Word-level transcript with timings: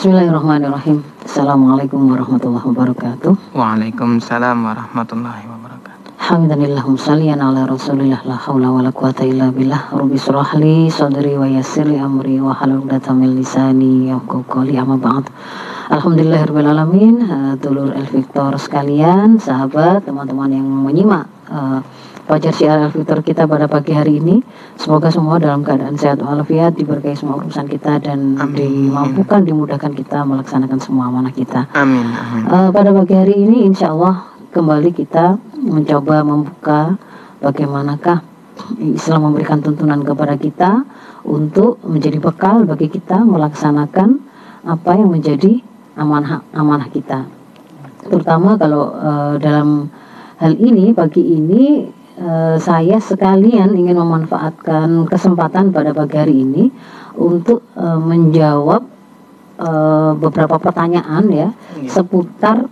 Bismillahirrahmanirrahim. 0.00 1.04
Assalamualaikum 1.28 2.00
warahmatullahi 2.08 2.64
wabarakatuh. 2.72 3.52
Waalaikumsalam 3.52 4.64
warahmatullahi 4.64 5.44
wabarakatuh. 5.44 6.16
Hamdanillahum 6.16 6.96
salian 6.96 7.36
ala 7.36 7.68
rasulillah 7.68 8.24
la 8.24 8.32
hawla 8.32 8.72
wa 8.72 8.80
la 8.80 8.96
quwata 8.96 9.28
illa 9.28 9.52
billah 9.52 9.92
Rabbi 9.92 10.16
surahli 10.16 10.88
sadri 10.88 11.36
wa 11.36 11.44
yassir 11.44 11.84
li 11.84 12.00
amri 12.00 12.40
wa 12.40 12.56
halul 12.56 12.80
min 12.88 13.44
lisani 13.44 14.08
yafqahu 14.08 14.48
qawli 14.48 14.80
amma 14.80 14.96
ba'd 14.96 15.28
Alhamdulillahirrahmanirrahim 15.92 17.14
uh, 17.20 17.52
Dulur 17.60 17.92
El 17.92 18.08
Victor 18.08 18.56
sekalian, 18.56 19.36
sahabat, 19.36 20.08
teman-teman 20.08 20.48
yang 20.48 20.64
menyimak 20.64 21.28
uh, 21.52 21.84
Fajar 22.30 22.54
Syiar 22.54 22.78
Al-Fitur 22.78 23.26
kita 23.26 23.42
pada 23.50 23.66
pagi 23.66 23.90
hari 23.90 24.22
ini 24.22 24.38
Semoga 24.78 25.10
semua 25.10 25.42
dalam 25.42 25.66
keadaan 25.66 25.98
sehat 25.98 26.22
walafiat 26.22 26.78
Diberkahi 26.78 27.18
semua 27.18 27.42
urusan 27.42 27.66
kita 27.66 27.98
Dan 27.98 28.38
amin. 28.38 28.54
dimampukan, 28.54 29.42
dimudahkan 29.42 29.90
kita 29.98 30.22
Melaksanakan 30.22 30.78
semua 30.78 31.10
amanah 31.10 31.34
kita 31.34 31.66
Amin, 31.74 32.06
amin. 32.06 32.46
Uh, 32.46 32.70
Pada 32.70 32.94
pagi 32.94 33.18
hari 33.18 33.34
ini 33.34 33.66
insya 33.66 33.90
Allah 33.90 34.30
Kembali 34.54 34.94
kita 34.94 35.42
mencoba 35.58 36.22
membuka 36.22 36.94
Bagaimanakah 37.42 38.22
Islam 38.78 39.26
memberikan 39.26 39.58
tuntunan 39.58 39.98
kepada 40.06 40.38
kita 40.38 40.86
Untuk 41.26 41.82
menjadi 41.82 42.22
bekal 42.22 42.62
bagi 42.62 42.86
kita 42.94 43.26
Melaksanakan 43.26 44.30
apa 44.70 44.92
yang 44.92 45.08
menjadi 45.08 45.64
amanah 45.96 46.44
amanah 46.52 46.88
kita 46.92 47.24
terutama 48.00 48.56
kalau 48.60 48.92
uh, 48.92 49.34
dalam 49.40 49.88
hal 50.40 50.52
ini 50.56 50.92
pagi 50.92 51.20
ini 51.20 51.88
uh, 52.20 52.56
saya 52.60 53.00
sekalian 53.00 53.74
ingin 53.74 53.96
memanfaatkan 53.96 55.08
kesempatan 55.08 55.72
pada 55.72 55.96
pagi 55.96 56.16
hari 56.16 56.36
ini 56.44 56.64
untuk 57.16 57.64
uh, 57.74 57.98
menjawab 57.98 58.86
uh, 59.58 60.12
beberapa 60.14 60.60
pertanyaan 60.60 61.24
ya, 61.32 61.48
ya. 61.80 61.90
seputar 61.90 62.68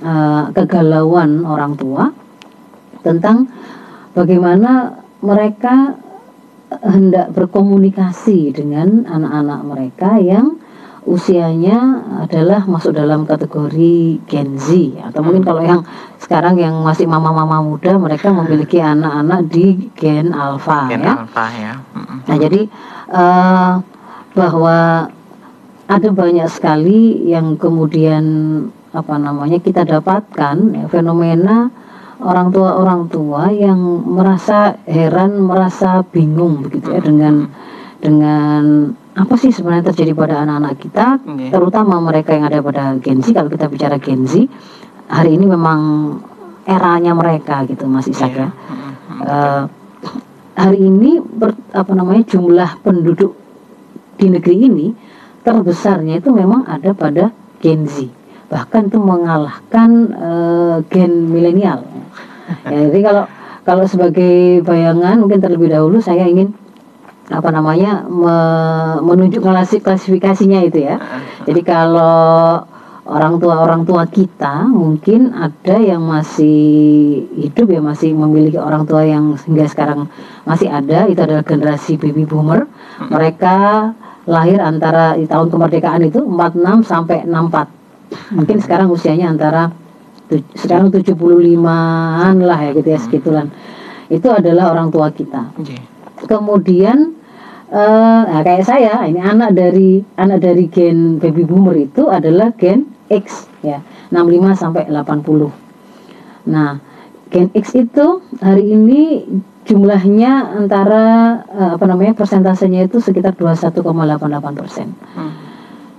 uh, 0.00 0.44
kegalauan 0.54 1.44
orang 1.44 1.74
tua 1.76 2.10
tentang 3.04 3.50
bagaimana 4.16 4.96
mereka 5.20 6.00
hendak 6.82 7.30
berkomunikasi 7.36 8.50
dengan 8.50 9.06
anak-anak 9.06 9.60
mereka 9.62 10.10
yang 10.18 10.58
usianya 11.04 12.00
adalah 12.24 12.64
masuk 12.64 12.96
dalam 12.96 13.28
kategori 13.28 14.24
Gen 14.24 14.56
Z 14.56 14.72
atau 15.04 15.20
mungkin 15.20 15.44
hmm. 15.44 15.48
kalau 15.52 15.62
yang 15.62 15.80
sekarang 16.16 16.56
yang 16.56 16.80
masih 16.80 17.04
mama-mama 17.04 17.60
muda 17.60 18.00
mereka 18.00 18.32
memiliki 18.32 18.80
anak-anak 18.80 19.44
di 19.52 19.92
Gen 19.92 20.32
Alpha 20.32 20.88
Gen 20.88 21.04
ya. 21.04 21.12
Alpha 21.20 21.44
ya. 21.52 21.72
Hmm. 21.92 22.24
Nah 22.24 22.36
jadi 22.40 22.60
uh, 23.12 23.72
bahwa 24.32 24.78
ada 25.84 26.08
banyak 26.08 26.48
sekali 26.48 27.28
yang 27.28 27.60
kemudian 27.60 28.24
apa 28.96 29.20
namanya 29.20 29.60
kita 29.60 29.84
dapatkan 29.84 30.56
ya, 30.72 30.84
fenomena 30.88 31.68
orang 32.24 32.48
tua 32.48 32.80
orang 32.80 33.12
tua 33.12 33.52
yang 33.52 33.76
merasa 34.08 34.80
heran 34.88 35.44
merasa 35.44 36.00
bingung 36.08 36.64
begitu 36.64 36.96
ya 36.96 37.04
dengan 37.04 37.52
dengan 38.00 38.94
apa 39.14 39.34
sih 39.38 39.54
sebenarnya 39.54 39.94
terjadi 39.94 40.10
pada 40.10 40.42
anak-anak 40.42 40.74
kita, 40.82 41.06
okay. 41.22 41.50
terutama 41.54 42.02
mereka 42.02 42.34
yang 42.34 42.50
ada 42.50 42.58
pada 42.58 42.98
Gen 42.98 43.22
Z. 43.22 43.30
Kalau 43.30 43.46
kita 43.46 43.70
bicara 43.70 43.96
Gen 44.02 44.26
Z, 44.26 44.50
hari 45.06 45.38
ini 45.38 45.46
memang 45.46 45.80
eranya 46.66 47.14
mereka 47.14 47.62
gitu, 47.70 47.86
Mas 47.86 48.10
Isak 48.10 48.34
yeah. 48.34 48.50
ya. 48.50 48.58
Uh, 49.24 49.62
hari 50.58 50.82
ini 50.82 51.22
ber, 51.22 51.54
apa 51.70 51.92
namanya 51.94 52.26
jumlah 52.26 52.82
penduduk 52.82 53.38
di 54.18 54.26
negeri 54.30 54.66
ini 54.66 54.86
terbesarnya 55.46 56.18
itu 56.18 56.34
memang 56.34 56.66
ada 56.66 56.90
pada 56.90 57.30
Gen 57.62 57.86
Z, 57.86 58.10
bahkan 58.50 58.90
itu 58.90 58.98
mengalahkan 58.98 59.90
uh, 60.10 60.76
gen 60.90 61.30
milenial. 61.30 61.86
ya, 62.72 62.90
jadi 62.90 63.00
kalau 63.06 63.24
kalau 63.62 63.84
sebagai 63.86 64.60
bayangan 64.66 65.22
mungkin 65.22 65.38
terlebih 65.38 65.70
dahulu 65.70 66.02
saya 66.02 66.26
ingin 66.26 66.52
apa 67.32 67.48
namanya 67.48 68.04
me, 68.04 68.36
menunjuk 69.00 69.40
klasifikasinya 69.80 70.60
itu 70.64 70.84
ya. 70.84 71.00
Jadi 71.48 71.60
kalau 71.64 72.60
orang 73.04 73.36
tua 73.36 73.60
orang 73.60 73.84
tua 73.84 74.08
kita 74.08 74.64
mungkin 74.68 75.32
ada 75.32 75.76
yang 75.76 76.04
masih 76.04 77.20
hidup 77.36 77.68
ya 77.68 77.80
masih 77.80 78.16
memiliki 78.16 78.56
orang 78.56 78.88
tua 78.88 79.04
yang 79.04 79.36
hingga 79.36 79.68
sekarang 79.68 80.08
masih 80.48 80.72
ada 80.72 81.04
itu 81.08 81.20
adalah 81.20 81.44
generasi 81.44 81.96
baby 81.96 82.24
boomer. 82.28 82.68
Mereka 83.08 83.56
lahir 84.24 84.60
antara 84.60 85.16
di 85.16 85.28
tahun 85.28 85.52
kemerdekaan 85.52 86.04
itu 86.04 86.20
46 86.24 86.84
sampai 86.84 87.28
64. 87.28 88.36
Mungkin 88.36 88.56
sekarang 88.60 88.88
usianya 88.88 89.32
antara 89.32 89.72
sekarang 90.56 90.88
75-an 90.88 92.36
lah 92.40 92.58
ya 92.64 92.70
gitu 92.72 92.88
ya 92.88 93.00
segitulan. 93.00 93.52
Itu 94.08 94.32
adalah 94.32 94.72
orang 94.72 94.88
tua 94.88 95.12
kita. 95.12 95.52
Kemudian 96.24 97.16
uh, 97.68 98.22
nah 98.24 98.40
kayak 98.40 98.64
saya 98.64 99.04
ini 99.04 99.20
anak 99.20 99.52
dari 99.52 100.00
anak 100.16 100.40
dari 100.40 100.64
gen 100.68 101.20
baby 101.20 101.44
boomer 101.44 101.76
itu 101.76 102.08
adalah 102.08 102.52
gen 102.56 102.88
X 103.08 103.48
ya 103.60 103.84
65 104.14 104.54
sampai 104.54 104.86
80. 104.88 105.64
Nah, 106.48 106.78
gen 107.32 107.48
X 107.50 107.74
itu 107.74 108.22
hari 108.38 108.72
ini 108.76 109.24
jumlahnya 109.64 110.60
antara 110.60 111.04
uh, 111.48 111.70
apa 111.74 111.84
namanya 111.88 112.12
persentasenya 112.14 112.84
itu 112.86 113.00
sekitar 113.00 113.34
21,88 113.34 114.60
persen. 114.60 114.92
Hmm. 115.16 115.32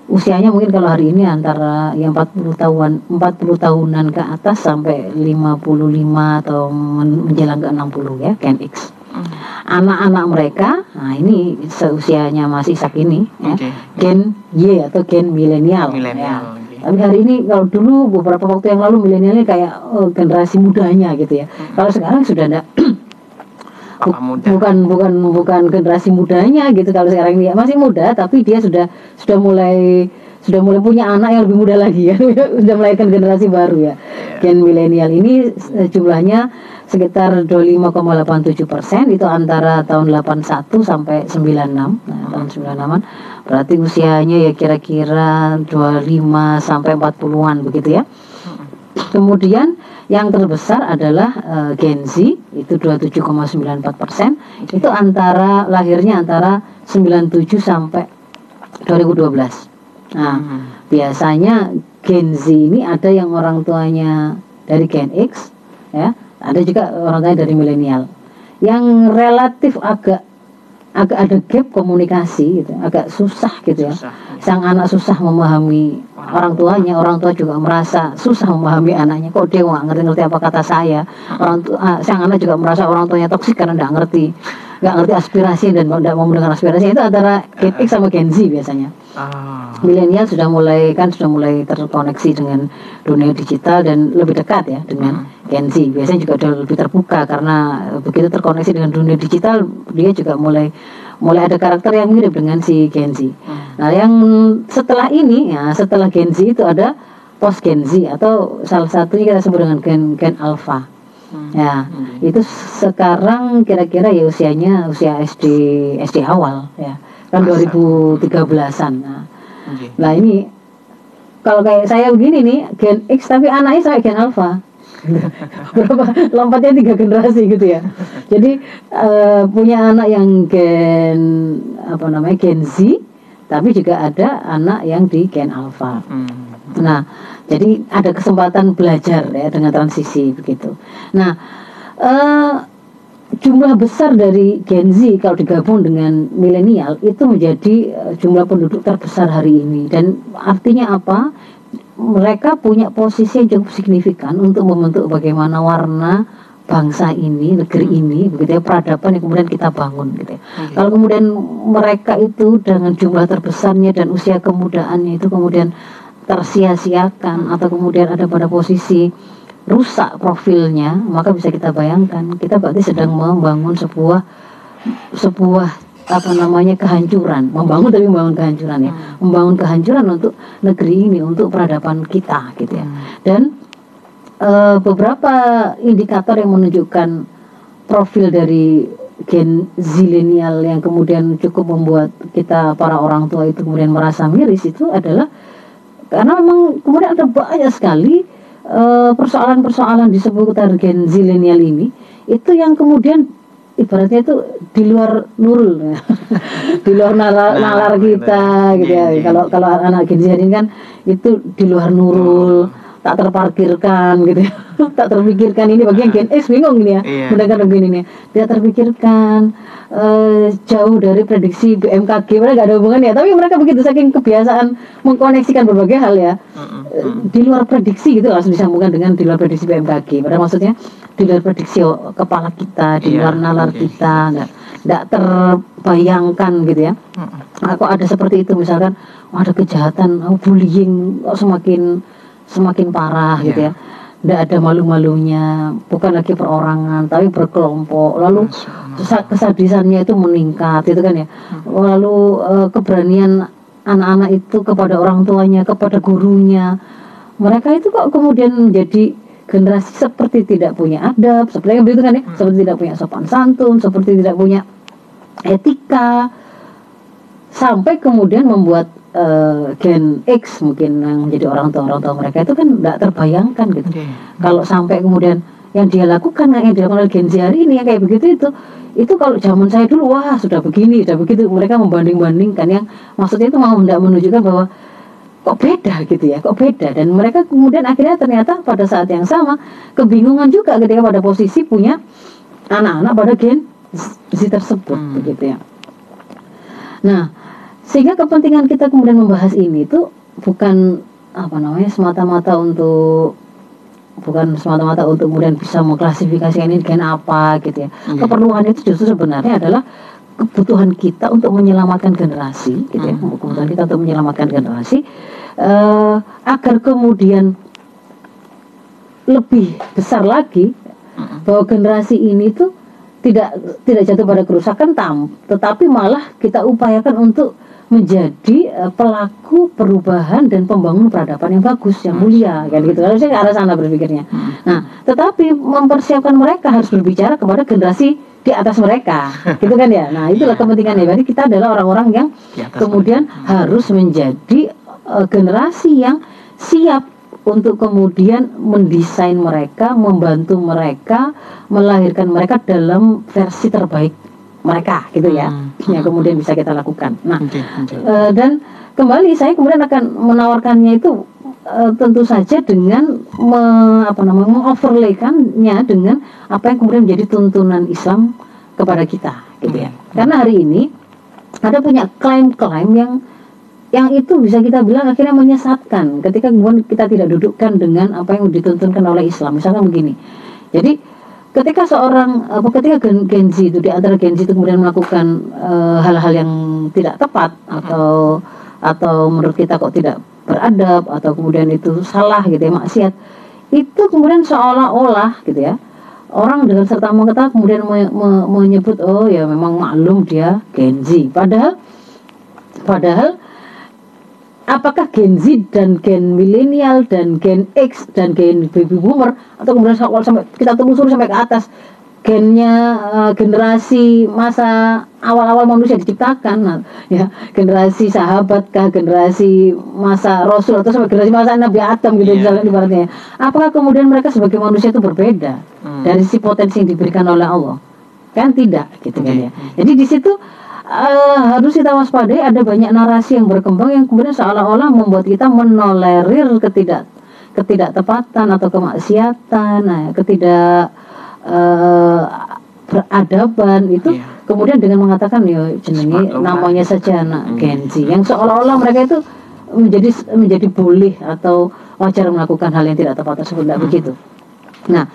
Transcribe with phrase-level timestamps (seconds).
[0.05, 5.65] Usianya mungkin kalau hari ini antara yang 40 tahun 40 tahunan ke atas sampai 55
[6.45, 8.94] atau menjelang ke 60 ya Gen X
[9.65, 13.55] anak-anak mereka nah ini seusianya masih sak ini ya,
[13.99, 16.55] gen Y atau gen milenial ya.
[16.85, 21.41] Tapi hari ini kalau dulu beberapa waktu yang lalu milenialnya kayak oh, generasi mudanya gitu
[21.41, 21.49] ya.
[21.49, 21.73] Hmm.
[21.73, 22.65] Kalau sekarang sudah enggak
[24.45, 29.37] bukan bukan bukan generasi mudanya gitu kalau sekarang ini masih muda tapi dia sudah sudah
[29.39, 30.05] mulai
[30.45, 32.15] sudah mulai punya anak yang lebih muda lagi ya
[32.61, 33.95] sudah melahirkan generasi baru ya yeah.
[34.43, 35.49] gen milenial ini
[35.79, 36.51] eh, jumlahnya
[36.85, 39.03] sekitar 25,87 persen.
[39.11, 43.01] Itu antara tahun 81 sampai 96 nah, tahun 96an
[43.45, 46.05] berarti usianya ya kira-kira 25
[46.61, 48.03] sampai 40-an begitu ya.
[49.11, 49.75] Kemudian
[50.07, 52.21] yang terbesar adalah uh, Gen Z
[52.53, 54.37] itu 27,94 persen.
[54.69, 58.05] Itu antara lahirnya antara 97 sampai
[58.85, 59.75] 2012
[60.15, 60.61] Nah, hmm.
[60.87, 61.75] biasanya
[62.05, 65.51] Gen Z ini ada yang orang tuanya dari Gen X,
[65.91, 68.01] ya, ada juga orang tuanya dari milenial.
[68.63, 70.23] Yang relatif agak
[70.95, 73.91] agak ada gap komunikasi gitu, agak susah gitu ya.
[73.91, 74.39] Susah, ya.
[74.39, 79.27] Sang anak susah memahami orang tuanya, orang tua juga merasa susah memahami anaknya.
[79.35, 81.03] Kok dia nggak ngerti-ngerti apa kata saya?
[81.35, 84.25] Orang tua, ah, sang anak juga merasa orang tuanya toksik karena nggak ngerti
[84.75, 88.47] nggak ngerti aspirasi dan tidak mau mendengar aspirasi itu antara Gen X sama Gen Z
[88.47, 88.87] biasanya.
[89.19, 89.75] Ah.
[89.83, 92.71] Milenial sudah mulai kan sudah mulai terkoneksi dengan
[93.03, 95.34] dunia digital dan lebih dekat ya dengan.
[95.49, 95.75] Gen Z.
[95.93, 97.57] Biasanya juga sudah lebih terbuka karena
[98.01, 100.73] begitu terkoneksi dengan dunia digital dia juga mulai
[101.21, 103.29] mulai ada karakter yang mirip dengan si Gen Z.
[103.45, 103.79] Hmm.
[103.79, 104.11] Nah, yang
[104.67, 106.97] setelah ini ya setelah Gen Z itu ada
[107.39, 110.89] post Gen Z atau salah satunya kita sebut dengan Gen Gen Alpha.
[111.31, 111.51] Hmm.
[111.55, 112.25] Ya, hmm.
[112.25, 112.41] itu
[112.81, 115.45] sekarang kira-kira ya usianya usia SD
[116.03, 116.97] SD awal ya.
[117.33, 118.93] Kan 2013-an.
[119.01, 119.23] Nah,
[119.67, 119.89] okay.
[119.99, 120.47] nah ini
[121.45, 124.57] kalau kayak saya begini nih gen X tapi anaknya saya gen alpha
[125.75, 127.81] berapa lompatnya tiga generasi gitu ya
[128.31, 128.57] jadi
[128.89, 131.19] eh, punya anak yang gen
[131.85, 133.01] apa namanya gen Z
[133.45, 136.55] tapi juga ada anak yang di gen alpha Hmm.
[136.81, 137.05] Nah,
[137.45, 140.73] jadi ada kesempatan belajar ya dengan transisi begitu.
[141.13, 141.37] Nah,
[142.01, 142.53] eh,
[143.37, 149.29] jumlah besar dari Gen Z kalau digabung dengan milenial itu menjadi eh, jumlah penduduk terbesar
[149.29, 151.31] hari ini dan artinya apa?
[151.95, 156.27] Mereka punya posisi yang cukup signifikan untuk membentuk bagaimana warna
[156.65, 160.41] bangsa ini, negeri ini, begitu ya, peradaban yang kemudian kita bangun gitu ya.
[160.41, 160.73] Oke.
[160.75, 161.25] Kalau kemudian
[161.71, 165.71] mereka itu dengan jumlah terbesarnya dan usia kemudaannya itu kemudian
[166.25, 169.13] tersia-siakan atau kemudian ada pada posisi
[169.69, 174.25] rusak profilnya, maka bisa kita bayangkan kita berarti sedang membangun sebuah
[175.13, 181.49] sebuah apa namanya kehancuran, membangun tapi membangun kehancuran ya, membangun kehancuran untuk negeri ini, untuk
[181.49, 182.85] peradaban kita gitu ya.
[183.25, 183.57] Dan
[184.37, 185.33] eh, beberapa
[185.81, 187.09] indikator yang menunjukkan
[187.89, 188.85] profil dari
[189.25, 194.91] gen zilenial yang kemudian cukup membuat kita para orang tua itu kemudian merasa miris itu
[194.91, 195.31] adalah
[196.11, 198.27] karena memang kemudian ada banyak sekali
[198.67, 201.87] eh, persoalan-persoalan di seputar gen zilenial ini
[202.27, 203.25] itu yang kemudian
[203.75, 204.35] ibaratnya itu
[204.71, 205.95] di luar nurul
[206.85, 208.43] di luar nalar, Nalar nalar kita
[208.79, 209.07] gitu ya.
[209.11, 209.23] Iya, iya.
[209.23, 210.65] kalau kalau anak gen Z ini kan
[211.03, 212.71] itu di luar nurul
[213.05, 214.51] tak terparkirkan gitu ya.
[214.97, 215.71] Tak terpikirkan.
[215.71, 217.27] Ini bagian gen X bingung ini ya Iya.
[217.31, 218.03] mendengar begini nih.
[218.33, 219.53] Tidak terpikirkan
[219.87, 224.73] eh, jauh dari prediksi BMKG mereka gak ada hubungannya tapi mereka begitu saking kebiasaan
[225.05, 226.33] mengkoneksikan berbagai hal ya.
[226.91, 230.73] Eh, di luar prediksi gitu langsung disambungkan dengan di luar prediksi BMKG padahal maksudnya
[231.15, 233.79] di luar prediksi oh, kepala kita di Iya, luar nalar oke.
[233.79, 234.49] kita nggak
[234.85, 236.93] nggak terbayangkan gitu ya.
[237.15, 237.39] Mm-mm.
[237.63, 238.53] Nah, ada seperti itu?
[238.57, 238.97] Misalkan
[239.31, 242.03] oh, ada kejahatan oh, bullying semakin
[242.49, 243.71] semakin parah gitu Iya.
[243.71, 243.73] ya.
[244.25, 248.17] Tidak ada malu-malunya bukan lagi perorangan tapi berkelompok.
[248.17, 248.49] Lalu
[248.97, 251.27] kesa- kesadisannya itu meningkat itu kan ya.
[251.69, 253.45] Lalu eh, keberanian
[253.85, 256.81] anak-anak itu kepada orang tuanya kepada gurunya.
[257.37, 259.13] Mereka itu kok kemudian menjadi
[259.45, 262.23] generasi seperti tidak punya adab seperti begitu kan ya.
[262.33, 264.65] Seperti tidak punya sopan santun seperti tidak punya
[265.45, 266.33] etika.
[267.53, 272.53] Sampai kemudian membuat eh, gen X mungkin yang menjadi orang tua orang tua mereka itu
[272.53, 274.05] kan tidak terbayangkan gitu Oke.
[274.43, 275.39] kalau sampai kemudian
[275.75, 278.47] yang dia lakukan yang dilakukan oleh Gen Z hari ini yang kayak begitu itu
[278.95, 282.85] itu kalau zaman saya dulu wah sudah begini sudah begitu mereka membanding-bandingkan yang
[283.19, 284.63] maksudnya itu mau tidak menunjukkan bahwa
[285.45, 289.59] kok beda gitu ya kok beda dan mereka kemudian akhirnya ternyata pada saat yang sama
[289.99, 291.99] kebingungan juga ketika pada posisi punya
[292.71, 293.67] anak-anak pada Gen
[294.31, 295.19] Z tersebut Hmm.
[295.19, 295.57] begitu ya
[297.03, 297.29] nah
[297.85, 300.09] sehingga kepentingan kita kemudian membahas ini itu
[300.41, 300.99] bukan
[301.35, 303.37] apa namanya semata-mata untuk
[304.23, 307.89] bukan semata-mata untuk kemudian bisa mengklasifikasikan ini gen apa gitu ya.
[307.91, 308.19] Iya.
[308.23, 309.83] Keperluan itu justru sebenarnya adalah
[310.35, 313.15] kebutuhan kita untuk menyelamatkan generasi gitu ya.
[313.15, 313.35] Hmm.
[313.35, 315.03] Kebutuhan kita untuk menyelamatkan generasi
[315.59, 316.15] eh,
[316.47, 317.55] agar kemudian
[319.25, 320.69] lebih besar lagi
[321.17, 321.41] Mm-mm.
[321.43, 322.71] bahwa generasi ini tuh
[323.25, 323.57] tidak
[323.89, 330.65] tidak jatuh pada kerusakan tam, tetapi malah kita upayakan untuk menjadi eh, pelaku perubahan dan
[330.65, 332.99] pembangun peradaban yang bagus, yang mulia, kan gitu.
[332.99, 334.23] Kalau saya ke arah sana berpikirnya.
[334.65, 340.09] Nah, tetapi mempersiapkan mereka harus berbicara kepada generasi di atas mereka, gitu kan ya.
[340.09, 341.05] Nah, itulah kepentingannya.
[341.05, 344.73] Berarti kita adalah orang-orang yang Di atas kemudian harus menjadi
[345.05, 346.25] eh, generasi yang
[346.57, 347.15] siap
[347.45, 351.37] untuk kemudian mendesain mereka, membantu mereka,
[351.69, 354.13] melahirkan mereka dalam versi terbaik
[354.65, 355.53] mereka, gitu ya.
[355.53, 355.64] Hmm.
[355.91, 357.19] Yang kemudian bisa kita lakukan.
[357.27, 357.95] Nah, Oke, oke.
[357.99, 358.63] Eh, dan
[358.95, 361.27] kembali saya kemudian akan menawarkannya itu
[361.67, 363.61] eh, tentu saja dengan me,
[364.07, 368.33] apa namanya mengoverlaykannya dengan apa yang kemudian menjadi tuntunan Islam
[368.75, 370.91] kepada kita gitu ya karena hari ini
[371.63, 373.11] ada punya klaim-klaim yang
[373.95, 378.51] yang itu bisa kita bilang akhirnya menyesatkan ketika kemudian kita tidak dudukkan dengan apa yang
[378.51, 380.13] dituntunkan oleh Islam misalkan begini
[380.75, 380.99] jadi
[381.55, 385.25] ketika seorang apa ketika gen, Gen Z itu di antara Gen Z itu kemudian melakukan
[385.55, 386.51] eh, hal-hal yang
[386.91, 388.43] tidak tepat atau
[388.83, 393.13] atau menurut kita kok tidak beradab atau kemudian itu salah gitu ya maksiat
[393.73, 395.79] itu kemudian seolah-olah gitu ya
[396.35, 401.31] orang dengan serta merta kemudian me- me- menyebut oh ya memang maklum dia Gen Z.
[401.31, 401.79] Padahal
[402.83, 403.39] padahal
[404.65, 409.95] apakah Gen Z dan Gen milenial dan Gen X dan Gen baby boomer atau kemudian
[409.95, 411.69] kalau sampai kita telusuri sampai ke atas
[412.25, 412.73] gennya
[413.05, 414.65] eh, generasi masa
[415.21, 421.53] awal-awal manusia diciptakan nah, ya generasi sahabat kah generasi masa rasul atau sampai generasi masa
[421.53, 422.41] nabi Adam gitu Iya.
[422.41, 423.05] misalnya ibaratnya
[423.37, 426.01] apakah kemudian mereka sebagai manusia itu berbeda Hmm.
[426.01, 427.77] dari si potensi yang diberikan oleh Allah
[428.33, 429.45] kan tidak gitu kan Oke.
[429.45, 430.33] ya jadi di situ
[430.85, 436.47] eh, harus kita waspadai ada banyak narasi yang berkembang yang kemudian seolah-olah membuat kita menolerir
[436.61, 437.09] ketidak
[437.55, 440.91] ketidaktepatan atau kemaksiatan nah, ketidak
[442.85, 444.23] beradaban itu Iya.
[444.45, 446.53] kemudian dengan mengatakan ya jenenge Maklum lah.
[446.53, 447.57] namanya saja anak Hmm.
[447.57, 449.17] Gen Z yang seolah-olah mereka itu
[449.73, 454.11] menjadi menjadi boleh atau wajar melakukan hal yang tidak tepat tersebut tidak begitu.
[454.85, 455.09] Nah,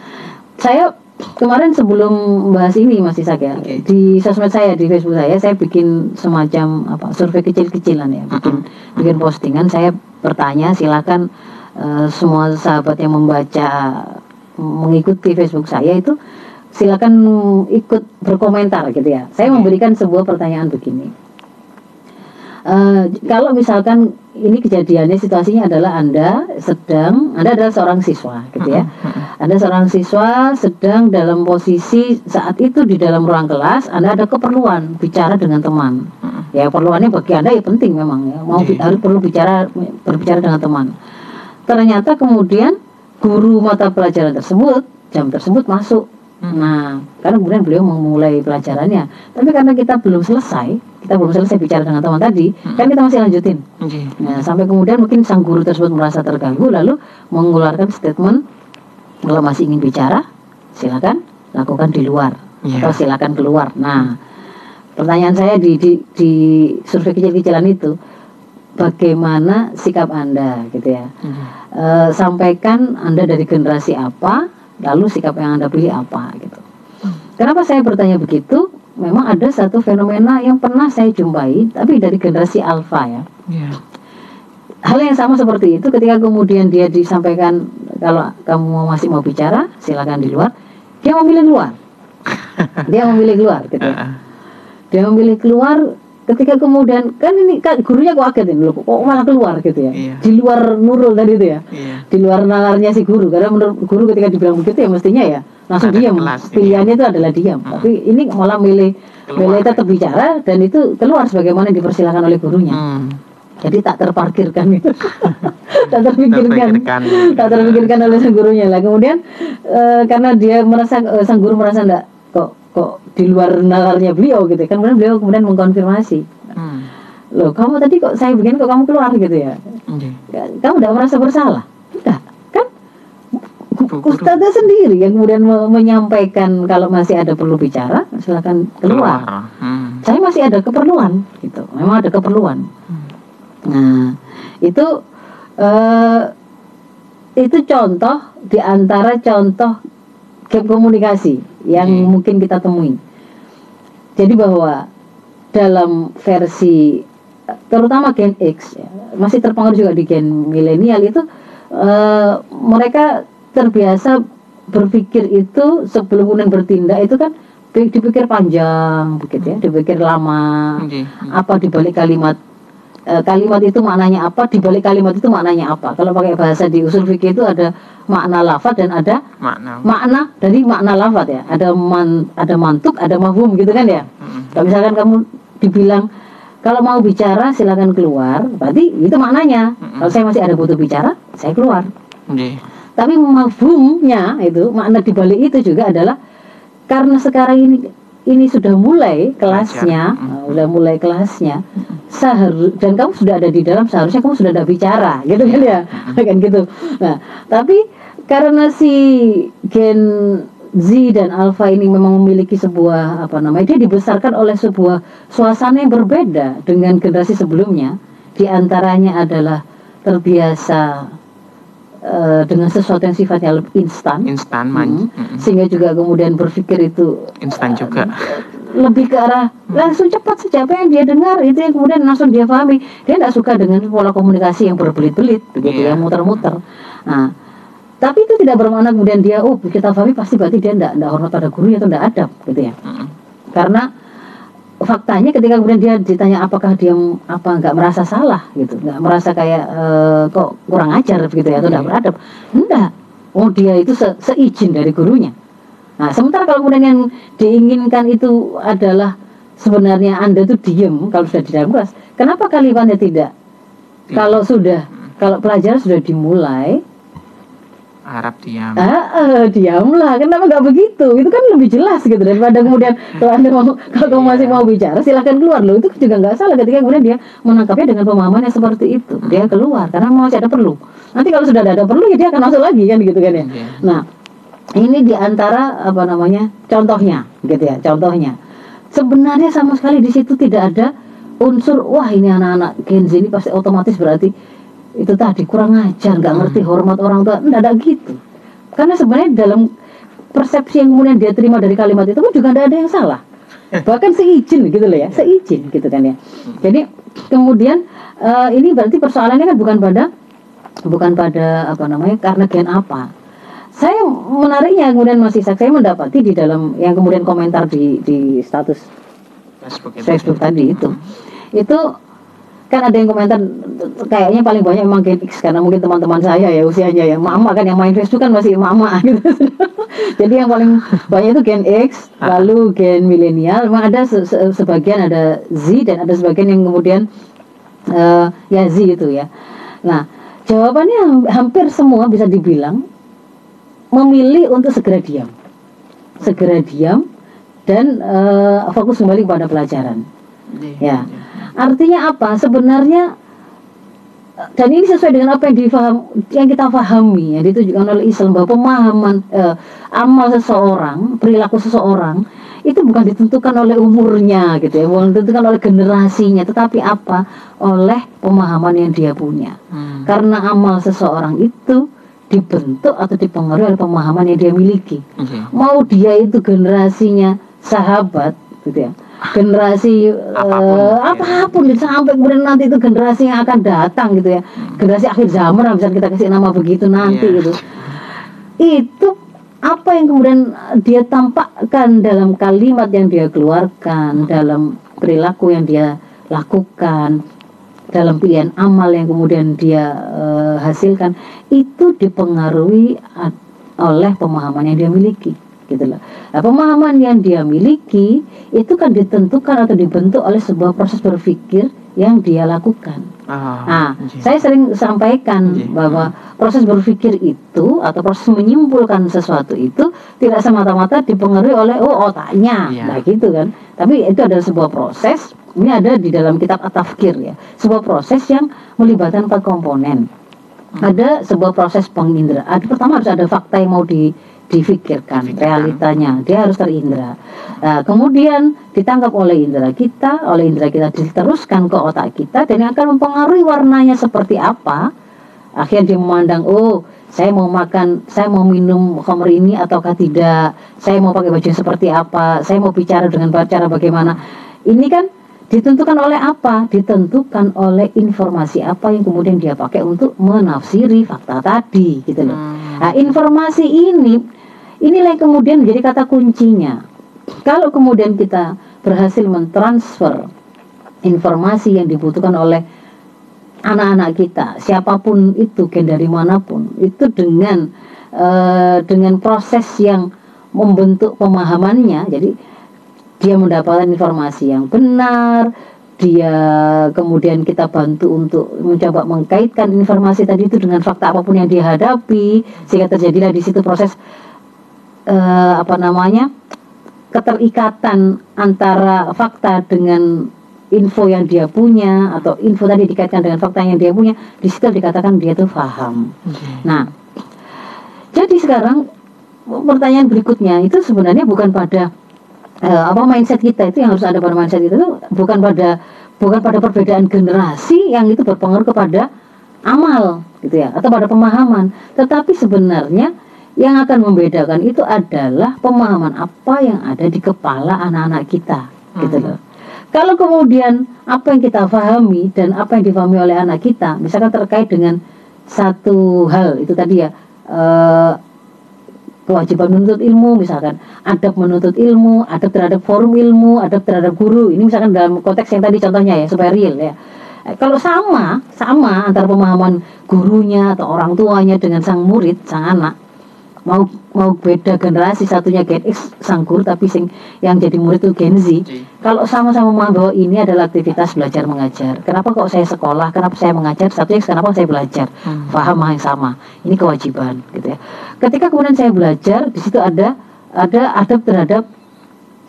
[0.59, 0.91] saya
[1.37, 2.13] kemarin sebelum
[2.53, 3.85] bahas ini Mas Isak ya Oke.
[3.85, 8.67] di sosmed saya di Facebook saya saya bikin semacam apa survei kecil-kecilan ya bikin
[8.99, 11.33] bikin postingan saya bertanya silakan
[11.79, 13.69] eh, semua sahabat yang membaca
[14.61, 16.17] mengikuti Facebook saya itu
[16.71, 17.13] silakan
[17.73, 19.57] ikut berkomentar gitu ya saya Oke.
[19.61, 21.31] memberikan sebuah pertanyaan begini
[22.61, 28.89] Eh, kalau misalkan ini kejadiannya situasinya adalah anda sedang anda adalah seorang siswa gitu ya.
[29.37, 34.97] Anda seorang siswa sedang dalam posisi saat itu di dalam ruang kelas anda ada keperluan
[34.97, 36.09] bicara dengan teman.
[36.57, 38.39] Ya keperluannya bagi anda ya penting memang ya.
[38.43, 38.81] Mau Iya.
[38.81, 39.69] harus perlu bicara
[40.03, 40.87] berbicara dengan teman.
[41.69, 42.81] Ternyata kemudian
[43.21, 44.83] guru mata pelajaran tersebut
[45.13, 46.09] jam tersebut masuk
[46.41, 46.57] Hmm.
[46.57, 49.05] nah karena kemudian beliau memulai pelajarannya
[49.37, 50.73] tapi karena kita belum selesai
[51.05, 52.81] kita belum selesai bicara dengan teman tadi Hmm.
[52.81, 54.01] kan kita masih lanjutin Oke.
[54.25, 56.97] Nah, sampai kemudian mungkin sang guru tersebut merasa terganggu lalu
[57.29, 58.49] mengeluarkan statement
[59.21, 60.25] kalau masih ingin bicara
[60.73, 61.21] silakan
[61.53, 62.85] lakukan di luar Iya.
[62.85, 63.73] atau silakan keluar.
[63.77, 64.17] Nah,
[64.93, 66.33] pertanyaan saya di di, di
[66.85, 67.97] survei kecil-kecilan itu
[68.77, 71.05] bagaimana sikap Anda gitu ya.
[71.21, 71.43] Oke.
[71.71, 74.49] Eh, sampaikan Anda dari generasi apa,
[74.81, 76.61] lalu sikap yang Anda pilih apa gitu.
[77.37, 78.69] Kenapa saya bertanya begitu?
[79.01, 83.71] Memang ada satu fenomena yang pernah saya jumpai, tapi dari generasi alfa ya Iya.
[84.85, 87.67] hal yang sama seperti itu ketika kemudian dia disampaikan
[88.01, 90.55] kalau kamu masih mau bicara silakan di luar
[91.03, 91.71] dia memilih keluar
[92.93, 93.91] dia memilih keluar gitu
[94.91, 95.77] dia memilih keluar
[96.31, 99.93] ketika kemudian kan ini kan gurunya kok kaget ini loh kok malah keluar gitu ya
[99.93, 100.15] Iya.
[100.19, 101.97] di luar nurul tadi itu ya Iya.
[102.07, 105.91] di luar nalarnya si guru karena menurut guru ketika dibilang begitu ya mestinya ya langsung
[105.91, 106.51] Ada diam kelas, iya.
[106.51, 108.91] pilihannya itu adalah diam tapi ini malah milih
[109.25, 109.39] Keluar.
[109.41, 113.07] milih tetap bicara dan itu keluar sebagaimana dipersilakan oleh gurunya Hmm.
[113.61, 114.91] jadi tak terparkirkan gitu
[115.91, 116.71] tak terpikirkan
[117.35, 119.23] tak terpikirkan oleh sang gurunya lah kemudian
[119.63, 122.10] eh, karena dia merasa eh, sang guru merasa enggak
[122.71, 124.79] kok di luar nalarnya beliau gitu kan.
[124.79, 126.21] Kemudian beliau kemudian mengkonfirmasi.
[126.51, 126.83] Hmm.
[127.31, 129.55] loh kamu tadi kok saya begini kok kamu keluar gitu ya?
[129.87, 130.11] Oke.
[130.59, 131.63] kamu tidak merasa bersalah?
[131.95, 132.19] Enggak
[132.51, 132.67] kan.
[134.03, 139.47] Ustazah sendiri yang kemudian me- menyampaikan kalau masih ada perlu bicara silakan keluar.
[139.63, 140.03] Hmm.
[140.03, 141.63] saya masih ada keperluan gitu.
[141.71, 142.67] Memang ada keperluan.
[143.71, 144.19] Nah
[144.59, 144.87] itu
[145.55, 146.23] eh
[147.39, 149.79] itu contoh di antara contoh
[150.51, 152.11] gap komunikasi yang Hmm.
[152.11, 152.99] mungkin kita temui
[154.15, 154.91] jadi bahwa
[155.51, 157.03] dalam versi
[157.67, 158.87] terutama Gen X ya,
[159.19, 161.23] masih terpengaruh juga di Gen milenial itu
[161.71, 164.23] eh, mereka terbiasa
[164.67, 167.35] berpikir itu sebelum kemudian bertindak itu kan
[167.71, 171.03] pi- dipikir panjang begitu ya dipikir lama Oke.
[171.27, 172.39] apa di balik kalimat
[173.05, 176.83] eh, kalimat itu maknanya apa di balik kalimat itu maknanya apa kalau pakai bahasa di
[176.83, 177.73] usul fikih itu ada
[178.07, 179.79] makna lafaz dan ada Makna.
[179.81, 184.47] makna dari makna lafaz ya ada man, ada mantuk ada mafhum gitu kan ya Hmm.
[184.53, 185.17] kalau misalkan kamu
[185.59, 186.05] dibilang
[186.61, 189.97] kalau mau bicara silakan keluar berarti itu maknanya Mm-mm.
[189.99, 191.83] kalau saya masih ada butuh bicara saya keluar
[192.29, 192.61] Oke.
[192.95, 196.17] tapi mafhumnya itu makna dibalik itu juga adalah
[196.85, 197.77] karena sekarang ini
[198.29, 201.65] ini sudah mulai kelasnya uh, udah mulai kelasnya.
[202.11, 205.81] Seharus dan kamu sudah ada di dalam seharusnya kamu sudah ada bicara gitu kan ya?
[206.13, 206.69] Kan gitu.
[207.01, 207.17] Nah
[207.49, 207.87] tapi
[208.29, 208.93] karena si
[209.67, 210.01] gen
[210.71, 210.87] Z
[211.19, 216.63] dan Alpha ini memang memiliki sebuah apa namanya dia dibesarkan oleh sebuah suasana yang berbeda
[216.63, 217.99] dengan generasi sebelumnya.
[218.39, 219.67] Di antaranya adalah
[220.07, 221.11] terbiasa
[222.01, 224.75] eh, dengan sesuatu yang sifatnya lebih instan Instan Hmm.
[224.75, 224.91] man.
[225.13, 225.37] Hmm.
[225.37, 228.09] sehingga juga kemudian berpikir itu Instan juga.
[228.71, 232.47] lebih ke arah langsung cepat saja apa yang dia dengar itu yang kemudian langsung dia
[232.47, 235.93] pahami dia tidak suka dengan pola komunikasi yang berbelit-belit begitu Iya.
[235.93, 236.63] ya muter-muter
[237.03, 237.35] nah
[237.99, 241.31] tapi itu tidak bermakna kemudian dia oh kita pahami pasti berarti dia tidak tidak hormat
[241.31, 243.07] pada gurunya atau tidak adab gitu ya Hmm.
[243.51, 243.83] karena
[244.81, 246.97] faktanya ketika kemudian dia ditanya apakah dia
[247.29, 251.69] apa nggak merasa salah gitu nggak merasa kayak eh, kok kurang ajar begitu ya atau
[251.69, 251.89] tidak Iya.
[251.89, 252.15] beradab
[252.57, 252.89] enggak
[253.37, 255.33] oh dia itu se- seizin dari gurunya
[256.01, 257.01] Nah, sementara kalau kemudian yang
[257.37, 259.21] diinginkan itu adalah
[259.61, 261.93] sebenarnya Anda tuh diem kalau sudah di dalam kelas.
[262.17, 263.37] Kenapa kalimatnya tidak?
[264.09, 264.17] Tidak.
[264.17, 264.89] Kalau sudah,
[265.21, 266.81] kalau pelajaran sudah dimulai,
[268.01, 268.73] Harap diam.
[268.81, 270.17] ah, ah, diamlah.
[270.17, 271.07] Kenapa nggak begitu?
[271.21, 274.55] Itu kan lebih jelas gitu daripada kemudian kalau Anda mau kalau kamu masih Iya.
[274.57, 275.77] mau bicara silahkan keluar loh.
[275.77, 279.15] Itu juga nggak salah ketika kemudian dia menangkapnya dengan pemahaman yang seperti itu.
[279.29, 280.81] Dia keluar karena masih ada perlu.
[281.13, 283.45] Nanti kalau sudah ada perlu ya dia akan masuk lagi kan gitu kan ya.
[283.45, 283.67] Iya.
[283.85, 284.01] Nah,
[284.81, 288.33] ini di antara apa namanya contohnya, gitu ya, contohnya.
[288.91, 290.97] Sebenarnya sama sekali di situ tidak ada
[291.41, 294.29] unsur wah ini anak-anak Gen Z ini pasti otomatis berarti
[295.01, 298.15] itu tadi kurang ajar, nggak ngerti hormat orang tua, enggak ada gitu.
[298.77, 299.73] Karena sebenarnya dalam
[300.31, 303.21] persepsi yang kemudian dia terima dari kalimat itu pun juga tidak ada yang salah.
[303.71, 306.15] Bahkan seizin gitu loh ya, seizin gitu kan ya.
[306.61, 306.85] Jadi
[307.33, 307.89] kemudian
[308.21, 310.05] eh, ini berarti persoalannya kan bukan pada
[310.85, 313.11] bukan pada apa namanya karena gen apa
[313.75, 318.77] saya menariknya kemudian masih saya mendapati di dalam yang kemudian komentar di di status
[319.65, 319.93] Facebook.
[320.03, 320.89] Facebook tadi itu
[321.55, 321.79] itu
[322.71, 323.43] kan ada yang komentar
[324.07, 327.17] kayaknya paling banyak memang Gen X karena mungkin teman-teman saya ya usianya ya.
[327.19, 329.19] Mama kan yang main Facebook kan masih mama gitu.
[330.23, 330.79] Jadi yang paling
[331.11, 336.07] banyak itu Gen X lalu Gen milenial memang ada se- se- sebagian ada Z dan
[336.07, 337.01] ada sebagian yang kemudian
[337.91, 339.27] eh, ya Z itu ya.
[339.83, 340.07] Nah
[340.47, 342.87] jawabannya ham- hampir semua bisa dibilang
[343.91, 345.27] memilih untuk segera diam.
[346.23, 347.11] Segera diam
[347.67, 350.07] dan eh, fokus kembali pada pelajaran.
[350.63, 350.79] Iya.
[350.79, 350.99] Ya.
[351.61, 352.41] Artinya apa?
[352.41, 353.21] Sebenarnya
[354.57, 355.97] dan ini sesuai dengan apa yang difaham,
[356.33, 359.55] yang kita pahami ya ditujukan oleh Islam bahwa pemahaman eh,
[359.93, 362.25] amal seseorang, perilaku seseorang
[362.65, 367.29] itu bukan ditentukan oleh umurnya gitu ya, bukan ditentukan oleh generasinya, tetapi apa?
[367.61, 369.61] Oleh pemahaman yang dia punya.
[369.69, 370.09] Hmm.
[370.09, 371.89] Karena amal seseorang itu
[372.31, 375.51] dibentuk atau dipengaruhi oleh pemahaman yang dia miliki Iya.
[375.51, 378.91] mau dia itu generasinya sahabat gitu ya
[379.37, 381.13] generasi Apa pun, eh, ya.
[381.13, 384.43] apa pun sampai kemudian nanti itu generasi yang akan datang gitu ya.
[384.81, 387.37] Generasi akhir zaman bisa kita kasih nama begitu nanti Iya.
[387.41, 387.53] gitu.
[388.61, 389.09] Itu
[389.61, 390.39] apa yang kemudian
[390.81, 396.01] dia tampakkan dalam kalimat yang dia keluarkan dalam perilaku yang dia
[396.33, 397.21] lakukan
[397.91, 401.13] dalam pilihan amal yang kemudian dia eh, hasilkan
[401.53, 402.97] itu dipengaruhi
[403.77, 405.33] oleh pemahaman yang dia miliki
[405.71, 406.01] gitu loh.
[406.35, 412.19] Nah, pemahaman yang dia miliki itu kan ditentukan atau dibentuk oleh sebuah proses berpikir yang
[412.23, 413.03] dia lakukan.
[413.31, 414.23] Oh, Nah, iya.
[414.23, 415.71] saya sering sampaikan Iya.
[415.71, 416.05] bahwa
[416.35, 422.85] proses berpikir itu atau proses menyimpulkan sesuatu itu tidak semata-mata dipengaruhi oleh oh otaknya, Iya.
[422.91, 423.55] nah gitu kan.
[423.79, 425.35] Tapi itu adalah sebuah proses.
[425.51, 427.35] Ini ada di dalam kitab At-Tafkir ya.
[427.59, 428.47] Sebuah proses yang
[428.79, 430.07] melibatkan empat komponen.
[430.79, 432.47] Ada sebuah proses pengindra.
[432.47, 434.15] Ada pertama harus ada fakta yang mau di
[434.51, 437.15] difikirkan, realitanya dia harus terindra.
[437.63, 442.75] Nah, kemudian ditangkap oleh indera kita, oleh indera kita diteruskan ke otak kita dan yang
[442.75, 444.91] akan mempengaruhi warnanya seperti apa.
[445.55, 450.99] Akhirnya dia memandang, oh saya mau makan, saya mau minum khamr ini ataukah tidak, saya
[451.03, 454.15] mau pakai baju seperti apa, saya mau bicara dengan cara bagaimana.
[454.63, 455.05] Ini kan
[455.51, 456.71] ditentukan oleh apa?
[456.71, 462.39] Ditentukan oleh informasi apa yang kemudian dia pakai untuk menafsiri fakta tadi, gitu loh.
[462.39, 462.79] Hmm.
[462.81, 464.40] Nah, informasi ini
[464.81, 466.85] inilah yang kemudian menjadi kata kuncinya.
[467.47, 470.27] Kalau kemudian kita berhasil mentransfer
[471.07, 472.65] informasi yang dibutuhkan oleh
[473.61, 477.71] anak-anak kita, siapa pun itu, gen dari mana pun, itu dengan
[478.11, 480.11] eh, dengan proses yang
[480.51, 482.31] membentuk pemahamannya, jadi
[483.21, 485.53] dia mendapatkan informasi yang benar,
[486.01, 486.35] dia
[486.97, 492.41] kemudian kita bantu untuk mencoba mengkaitkan informasi tadi itu dengan fakta apa pun yang dihadapi
[492.65, 493.93] sehingga terjadilah di situ proses
[495.07, 496.29] eh, apa namanya
[497.11, 500.31] keterikatan antara fakta dengan
[500.71, 504.71] info yang dia punya atau info tadi dikaitkan dengan fakta yang dia punya di situ
[504.71, 506.15] dikatakan dia tuh paham.
[506.23, 506.51] Iya.
[506.63, 506.83] Nah,
[508.15, 508.87] jadi sekarang
[509.51, 511.91] pertanyaan berikutnya itu sebenarnya bukan pada
[512.63, 515.83] eh, apa mindset kita itu yang harus ada pada mindset kita itu bukan pada
[516.23, 519.11] bukan pada perbedaan generasi yang itu berpengaruh kepada
[519.67, 523.13] amal gitu ya atau pada pemahaman, tetapi sebenarnya
[523.61, 528.73] yang akan membedakan itu adalah pemahaman apa yang ada di kepala anak-anak kita
[529.05, 529.27] gitu Hmm.
[529.37, 529.39] loh.
[529.91, 534.71] Kalau kemudian apa yang kita pahami dan apa yang dipahami oleh anak kita, misalkan terkait
[534.71, 535.03] dengan
[535.45, 537.11] satu hal itu tadi ya
[537.51, 538.13] eh,
[539.27, 544.71] kewajiban menuntut ilmu misalkan adab menuntut ilmu adab terhadap forum ilmu adab terhadap guru ini
[544.71, 546.95] misalkan dalam konteks yang tadi contohnya ya supaya real ya
[547.41, 553.01] Eh, kalau sama sama antara pemahaman gurunya atau orang tuanya dengan sang murid sang anak
[553.65, 553.85] mau
[554.17, 557.13] mau beda generasi satunya Gen X sang guru tapi sing
[557.45, 558.49] yang jadi murid itu Gen Z.
[559.05, 562.01] Kalau sama-sama memahami bahwa ini adalah aktivitas belajar mengajar.
[562.05, 563.13] Kenapa kok saya sekolah?
[563.13, 563.93] Kenapa saya mengajar?
[563.93, 565.07] Satu X kenapa saya belajar?
[565.25, 565.53] Hmm.
[565.53, 566.31] paham hal yang sama.
[566.65, 567.79] Ini kewajiban gitu ya.
[568.21, 570.17] Ketika kemudian saya belajar di situ ada
[570.51, 571.63] ada adab terhadap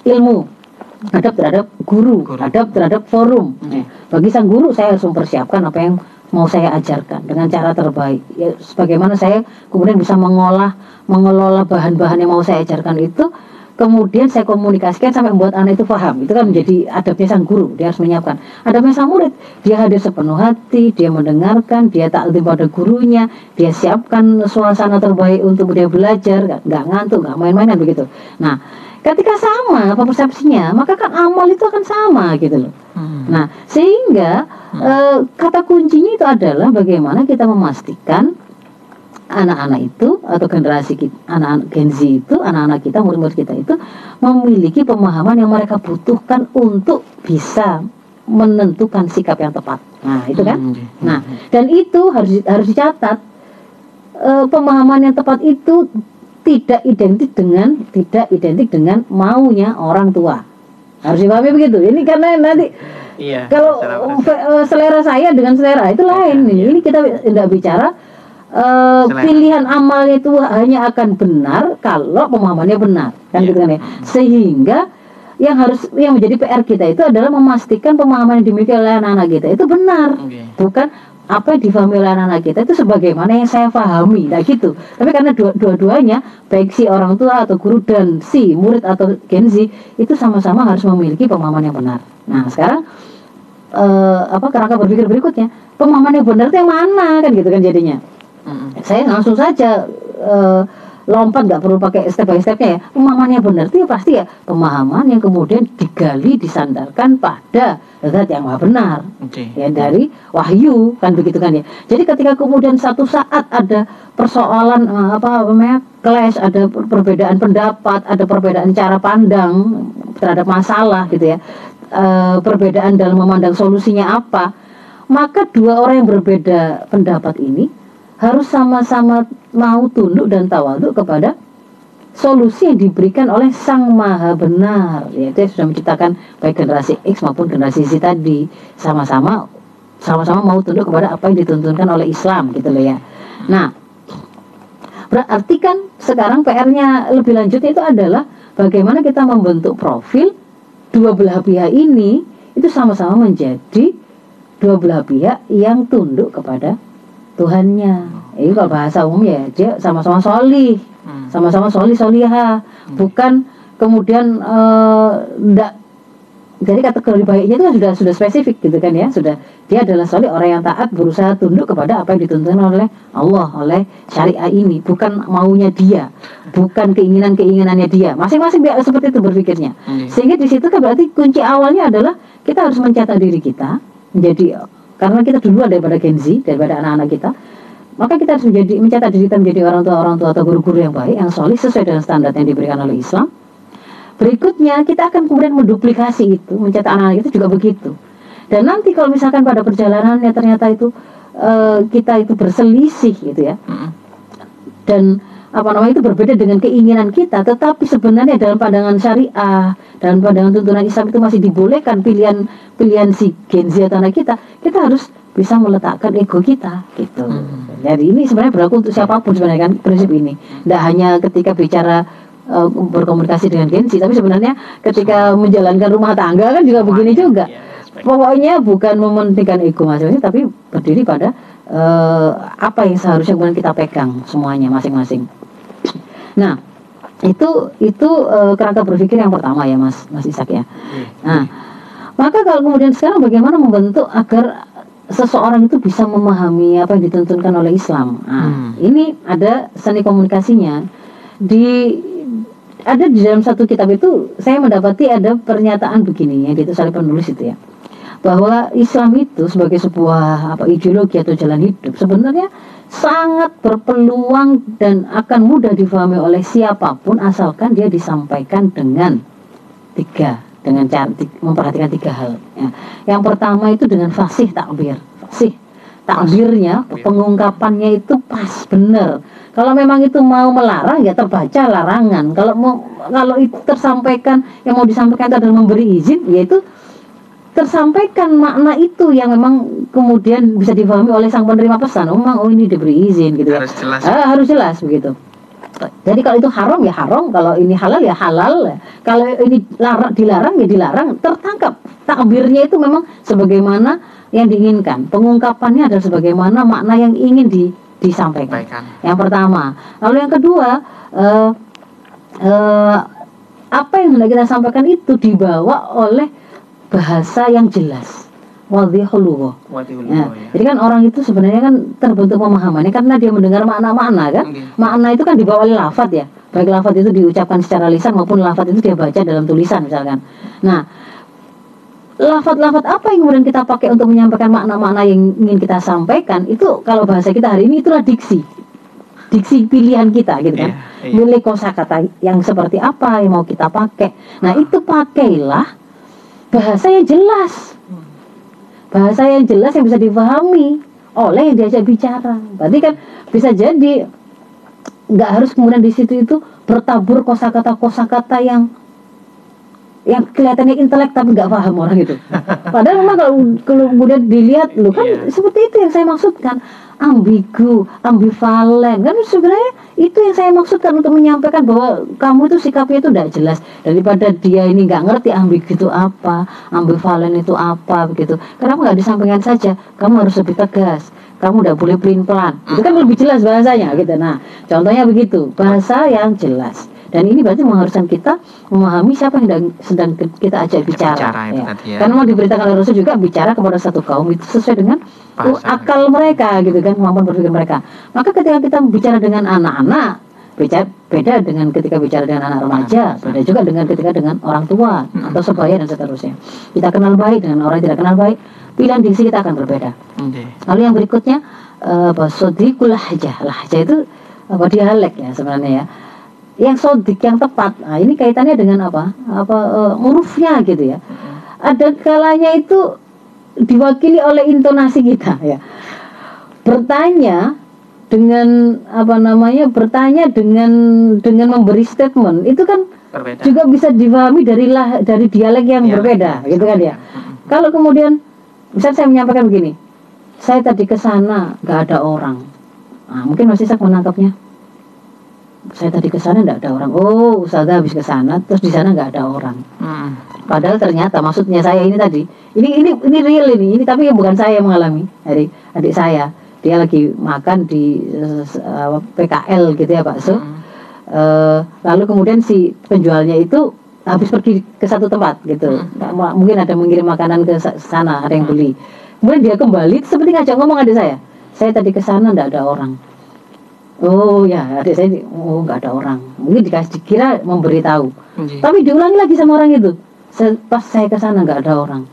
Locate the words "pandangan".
208.56-208.96, 210.24-210.56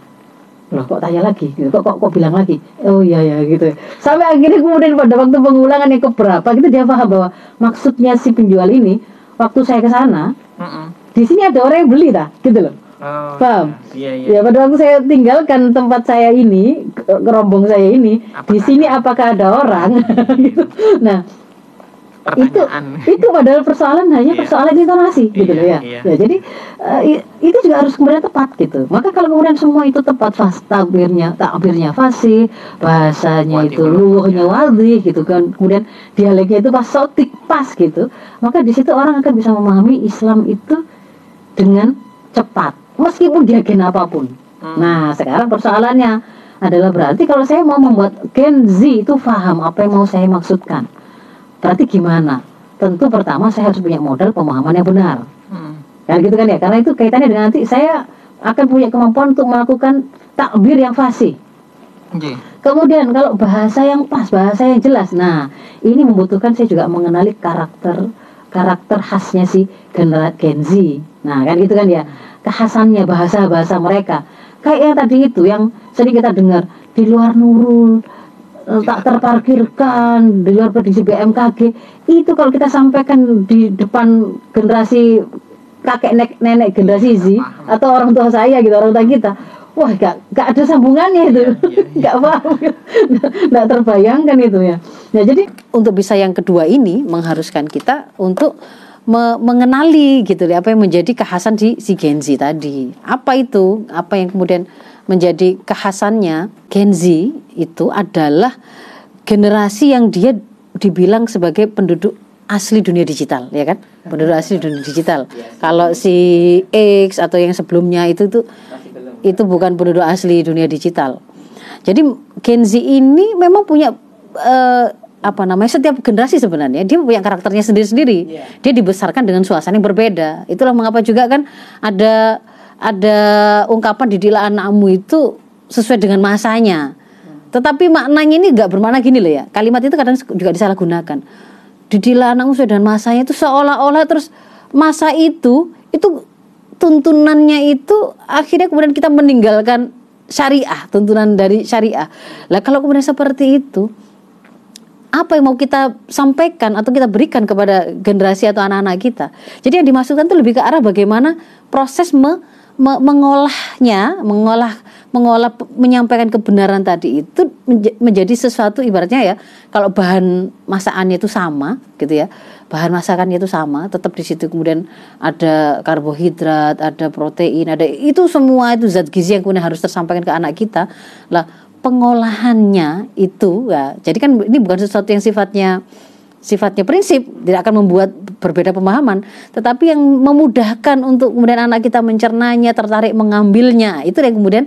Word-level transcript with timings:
Loh 0.68 0.84
kok 0.84 1.00
tanya 1.00 1.24
lagi? 1.24 1.48
Gitu. 1.48 1.72
kok, 1.72 1.80
kok 1.80 1.96
kok 1.96 2.10
bilang 2.12 2.36
lagi? 2.36 2.60
Oh 2.84 3.00
iya 3.00 3.20
ya 3.20 3.36
gitu. 3.42 3.72
Sampai 3.98 4.28
akhirnya 4.28 4.60
kemudian 4.60 4.92
pada 4.94 5.14
waktu 5.16 5.38
pengulangan 5.38 5.88
yang 5.88 6.02
keberapa 6.02 6.48
gitu 6.52 6.68
dia 6.68 6.84
paham 6.84 7.08
bahwa 7.08 7.28
maksudnya 7.56 8.12
si 8.14 8.36
penjual 8.36 8.68
ini 8.68 9.00
waktu 9.36 9.64
saya 9.64 9.80
ke 9.80 9.88
sana 9.88 10.36
di 11.14 11.22
sini 11.24 11.46
ada 11.46 11.64
orang 11.64 11.86
yang 11.86 11.90
beli 11.90 12.08
tak 12.10 12.28
gitu 12.42 12.68
loh. 12.68 12.74
Oh, 12.98 13.38
Paham? 13.38 13.78
Iya, 13.94 14.10
iya. 14.10 14.26
ya 14.26 14.38
pada 14.42 14.66
waktu 14.66 14.76
saya 14.76 14.94
tinggalkan 14.98 15.70
tempat 15.70 16.02
saya 16.02 16.34
ini 16.34 16.82
ke- 16.90 17.06
kerombong 17.06 17.70
saya 17.70 17.94
ini 17.94 18.18
di 18.44 18.58
sini 18.58 18.90
apakah 18.90 19.38
ada 19.38 19.54
orang? 19.54 20.02
Gitu. 20.44 20.66
Nah 20.98 21.22
Pertanyaan. 22.34 22.84
itu 23.06 23.26
padahal 23.30 23.62
persoalan 23.64 24.06
hanya 24.12 24.32
Iya. 24.34 24.40
persoalan 24.44 24.74
intonasi 24.76 25.24
gitu 25.30 25.52
loh 25.54 25.64
ya. 25.64 25.78
Iya, 25.80 26.00
Ya, 26.04 26.14
jadi 26.18 26.36
i- 27.06 27.22
itu 27.40 27.58
juga 27.64 27.80
harus 27.80 27.94
kemudian 27.94 28.20
tepat 28.20 28.52
gitu. 28.58 28.84
Maka 28.90 29.08
kalau 29.14 29.32
kemudian 29.32 29.56
semua 29.56 29.86
itu 29.86 30.00
tepat 30.00 30.34
fas 30.34 30.60
takbirnya 30.66 31.32
takbirnya 31.34 31.90
fasih, 31.92 32.50
bahasanya 32.78 33.64
itu 33.64 33.82
ulum, 33.82 34.26
luhnya 34.28 34.44
wadih 34.44 35.00
gitu 35.00 35.22
kan. 35.24 35.54
Kemudian 35.54 35.88
dialeknya 36.14 36.58
itu 36.60 36.70
pas 36.70 36.86
sotik 36.86 37.30
pas 37.46 37.66
gitu. 37.72 38.10
Maka 38.38 38.60
di 38.60 38.72
situ 38.74 38.90
orang 38.92 39.22
akan 39.22 39.32
bisa 39.32 39.50
memahami 39.54 40.02
Islam 40.02 40.44
itu 40.44 40.84
dengan 41.54 41.94
cepat 42.34 42.76
meskipun 42.98 43.46
dia 43.46 43.62
gen 43.62 43.82
apa 43.82 44.04
pun. 44.06 44.26
Hmm. 44.58 44.76
Nah, 44.78 45.14
sekarang 45.14 45.46
persoalannya 45.46 46.22
adalah 46.58 46.90
berarti 46.90 47.22
kalau 47.22 47.46
saya 47.46 47.62
mau 47.62 47.78
membuat 47.78 48.18
Gen 48.34 48.66
Z 48.66 48.82
itu 49.06 49.14
paham 49.22 49.62
apa 49.62 49.86
yang 49.86 49.94
mau 49.94 50.06
saya 50.06 50.26
maksudkan. 50.26 50.90
Berarti 51.58 51.84
gimana? 51.86 52.40
Tentu 52.78 53.10
pertama 53.10 53.50
saya 53.50 53.70
harus 53.74 53.82
punya 53.82 53.98
modal 53.98 54.30
pemahaman 54.30 54.74
yang 54.74 54.86
benar. 54.86 55.16
Mm. 55.50 55.74
Kan 56.06 56.18
gitu 56.22 56.34
kan 56.38 56.46
ya? 56.46 56.58
Karena 56.62 56.76
itu 56.78 56.90
kaitannya 56.94 57.28
dengan 57.28 57.44
nanti 57.50 57.66
saya 57.66 58.06
akan 58.38 58.64
punya 58.70 58.88
kemampuan 58.88 59.34
untuk 59.34 59.50
melakukan 59.50 60.06
takbir 60.38 60.78
yang 60.78 60.94
fasih. 60.94 61.34
Oke. 62.14 62.38
Kemudian 62.62 63.10
kalau 63.10 63.34
bahasa 63.34 63.82
yang 63.84 64.06
pas, 64.06 64.30
bahasa 64.30 64.64
yang 64.64 64.80
jelas. 64.80 65.10
Nah, 65.10 65.50
ini 65.82 66.06
membutuhkan 66.06 66.54
saya 66.54 66.70
juga 66.70 66.86
mengenali 66.86 67.34
karakter 67.34 68.10
karakter 68.48 68.98
khasnya 69.04 69.44
si 69.44 69.68
genera- 69.92 70.32
Gen 70.38 70.64
Z. 70.64 71.02
Nah, 71.26 71.44
kan 71.44 71.58
gitu 71.60 71.74
kan 71.76 71.86
ya. 71.90 72.02
Kekhasannya 72.46 73.04
bahasa-bahasa 73.04 73.76
mereka. 73.76 74.24
Kayak 74.64 74.80
yang 74.80 74.96
tadi 74.96 75.16
itu 75.28 75.42
yang 75.44 75.62
sering 75.92 76.16
kita 76.16 76.32
dengar 76.32 76.64
di 76.96 77.04
luar 77.06 77.36
Nurul 77.36 78.00
tak 78.84 79.00
terparkirkan 79.04 80.44
di 80.44 80.50
luar 80.52 80.68
prediksi 80.68 81.00
BMKG 81.00 81.60
itu 82.08 82.30
kalau 82.36 82.52
kita 82.52 82.68
sampaikan 82.68 83.48
di 83.48 83.72
depan 83.72 84.36
generasi 84.52 85.24
kakek 85.80 86.12
nek- 86.12 86.38
nenek 86.44 86.76
generasi 86.76 87.16
Z 87.16 87.26
atau 87.64 87.88
orang 87.96 88.12
tua 88.12 88.28
saya 88.28 88.60
gitu 88.60 88.76
orang 88.76 88.92
tua 88.92 89.04
kita 89.08 89.32
wah 89.78 89.94
gak, 89.94 90.18
gak 90.34 90.46
ada 90.52 90.62
sambungannya 90.66 91.22
itu. 91.30 91.38
Iya, 91.38 91.54
iya, 91.54 91.82
iya. 91.94 92.02
gak 92.02 92.16
paham. 92.18 92.54
Gak 93.54 93.66
terbayangkan 93.70 94.38
itu 94.42 94.58
ya. 94.58 94.76
Nah 95.14 95.22
jadi 95.22 95.42
untuk 95.70 95.94
bisa 95.94 96.18
yang 96.18 96.34
kedua 96.34 96.66
ini 96.66 97.06
mengharuskan 97.06 97.70
kita 97.70 98.10
untuk 98.18 98.58
me- 99.06 99.38
mengenali 99.38 100.26
gitu 100.26 100.50
ya 100.50 100.58
apa 100.58 100.74
yang 100.74 100.82
menjadi 100.82 101.14
kekhasan 101.14 101.54
di 101.54 101.78
si 101.78 101.94
Gen 101.94 102.18
Z 102.18 102.42
tadi. 102.42 102.90
Apa 103.06 103.38
itu? 103.38 103.86
Apa 103.88 104.18
yang 104.18 104.34
kemudian 104.34 104.66
menjadi 105.08 105.56
kekhasannya 105.64 106.52
Gen 106.68 106.92
Z 106.92 107.32
itu 107.56 107.88
adalah 107.88 108.54
generasi 109.24 109.96
yang 109.96 110.12
dia 110.12 110.36
dibilang 110.76 111.26
sebagai 111.26 111.66
penduduk 111.66 112.14
asli 112.48 112.80
dunia 112.80 113.04
digital 113.04 113.52
ya 113.52 113.64
kan 113.64 113.80
penduduk 114.08 114.32
asli 114.32 114.56
dunia 114.56 114.80
digital 114.80 115.28
kalau 115.60 115.92
si 115.92 116.16
X 116.72 117.20
atau 117.20 117.36
yang 117.36 117.52
sebelumnya 117.52 118.08
itu 118.08 118.28
tuh 118.28 118.44
itu 119.22 119.42
bukan 119.42 119.74
penduduk 119.74 120.02
asli 120.04 120.46
dunia 120.46 120.70
digital. 120.70 121.18
Jadi 121.82 122.04
Gen 122.42 122.62
Z 122.66 122.78
ini 122.78 123.34
memang 123.34 123.66
punya 123.66 123.94
eh, 124.36 124.86
apa 125.18 125.42
namanya 125.42 125.74
setiap 125.74 125.98
generasi 125.98 126.38
sebenarnya 126.38 126.86
dia 126.86 126.98
punya 127.00 127.18
karakternya 127.18 127.64
sendiri-sendiri. 127.64 128.18
Dia 128.62 128.72
dibesarkan 128.74 129.26
dengan 129.26 129.42
suasana 129.42 129.78
yang 129.78 129.86
berbeda. 129.86 130.46
Itulah 130.46 130.74
mengapa 130.74 131.02
juga 131.02 131.26
kan 131.26 131.46
ada 131.82 132.38
ada 132.78 133.18
ungkapan 133.66 134.06
didilah 134.06 134.42
anakmu 134.46 134.86
itu 135.02 135.36
sesuai 135.68 135.98
dengan 135.98 136.22
masanya. 136.22 136.94
Tetapi 137.50 137.90
maknanya 137.90 138.34
ini 138.38 138.48
nggak 138.54 138.70
bermakna 138.70 139.02
gini 139.02 139.18
loh 139.18 139.32
ya. 139.32 139.44
Kalimat 139.50 139.82
itu 139.82 139.94
kadang 139.98 140.14
juga 140.14 140.50
disalahgunakan. 140.54 141.18
Didilah 141.90 142.38
anakmu 142.38 142.54
sesuai 142.54 142.70
dengan 142.70 142.86
masanya 142.86 143.26
itu 143.26 143.34
seolah-olah 143.34 144.04
terus 144.06 144.30
masa 144.70 145.10
itu 145.16 145.72
itu 145.90 146.08
tuntunannya 146.78 147.74
itu 147.74 148.14
akhirnya 148.28 148.70
kemudian 148.70 148.94
kita 148.94 149.10
meninggalkan 149.10 149.90
syariah, 150.30 150.86
tuntunan 150.92 151.34
dari 151.34 151.66
syariah. 151.66 152.06
Lah 152.52 152.60
kalau 152.62 152.84
kemudian 152.84 153.02
seperti 153.02 153.58
itu, 153.58 153.88
apa 155.08 155.40
yang 155.40 155.48
mau 155.48 155.56
kita 155.56 155.96
sampaikan 156.06 156.76
atau 156.76 156.92
kita 156.92 157.08
berikan 157.08 157.48
kepada 157.48 157.90
generasi 157.96 158.46
atau 158.46 158.60
anak-anak 158.60 159.00
kita? 159.00 159.26
Jadi 159.64 159.82
yang 159.82 159.86
dimaksudkan 159.88 160.28
itu 160.28 160.36
lebih 160.36 160.60
ke 160.60 160.62
arah 160.62 160.84
bagaimana 160.84 161.40
proses 161.72 162.12
me- 162.12 162.44
me- 162.78 163.02
mengolahnya, 163.02 164.22
mengolah 164.22 164.74
mengolah 165.08 165.56
menyampaikan 165.72 166.28
kebenaran 166.28 166.84
tadi 166.84 167.24
itu 167.24 167.48
menja- 167.64 167.96
menjadi 167.96 168.34
sesuatu 168.36 168.84
ibaratnya 168.84 169.24
ya 169.24 169.34
kalau 169.72 169.88
bahan 169.88 170.52
masakannya 170.68 171.16
itu 171.16 171.24
sama 171.24 171.80
gitu 171.96 172.12
ya 172.12 172.28
bahan 172.68 172.92
masakannya 172.92 173.40
itu 173.40 173.48
sama 173.48 173.88
tetap 173.88 174.12
di 174.12 174.20
situ 174.20 174.52
kemudian 174.52 174.84
ada 175.16 175.80
karbohidrat 175.80 176.76
ada 176.76 177.08
protein 177.08 177.72
ada 177.72 177.88
itu 177.88 178.28
semua 178.28 178.76
itu 178.76 178.84
zat 178.84 179.08
gizi 179.08 179.32
yang 179.32 179.42
kemudian 179.42 179.64
harus 179.64 179.80
tersampaikan 179.80 180.20
ke 180.20 180.32
anak 180.32 180.52
kita. 180.52 180.92
Lah 181.32 181.48
pengolahannya 181.80 183.08
itu 183.16 183.72
ya 183.72 183.96
jadi 184.04 184.18
kan 184.20 184.30
ini 184.44 184.60
bukan 184.60 184.78
sesuatu 184.84 185.08
yang 185.08 185.24
sifatnya 185.24 185.80
sifatnya 186.38 186.86
prinsip 186.86 187.26
tidak 187.44 187.66
akan 187.66 187.84
membuat 187.84 188.14
berbeda 188.38 188.70
pemahaman 188.70 189.26
tetapi 189.52 189.90
yang 189.90 190.00
memudahkan 190.00 191.02
untuk 191.02 191.34
kemudian 191.34 191.66
anak 191.66 191.82
kita 191.82 191.98
mencernanya 191.98 192.70
tertarik 192.70 193.10
mengambilnya 193.12 194.06
itu 194.06 194.22
yang 194.22 194.38
kemudian 194.38 194.64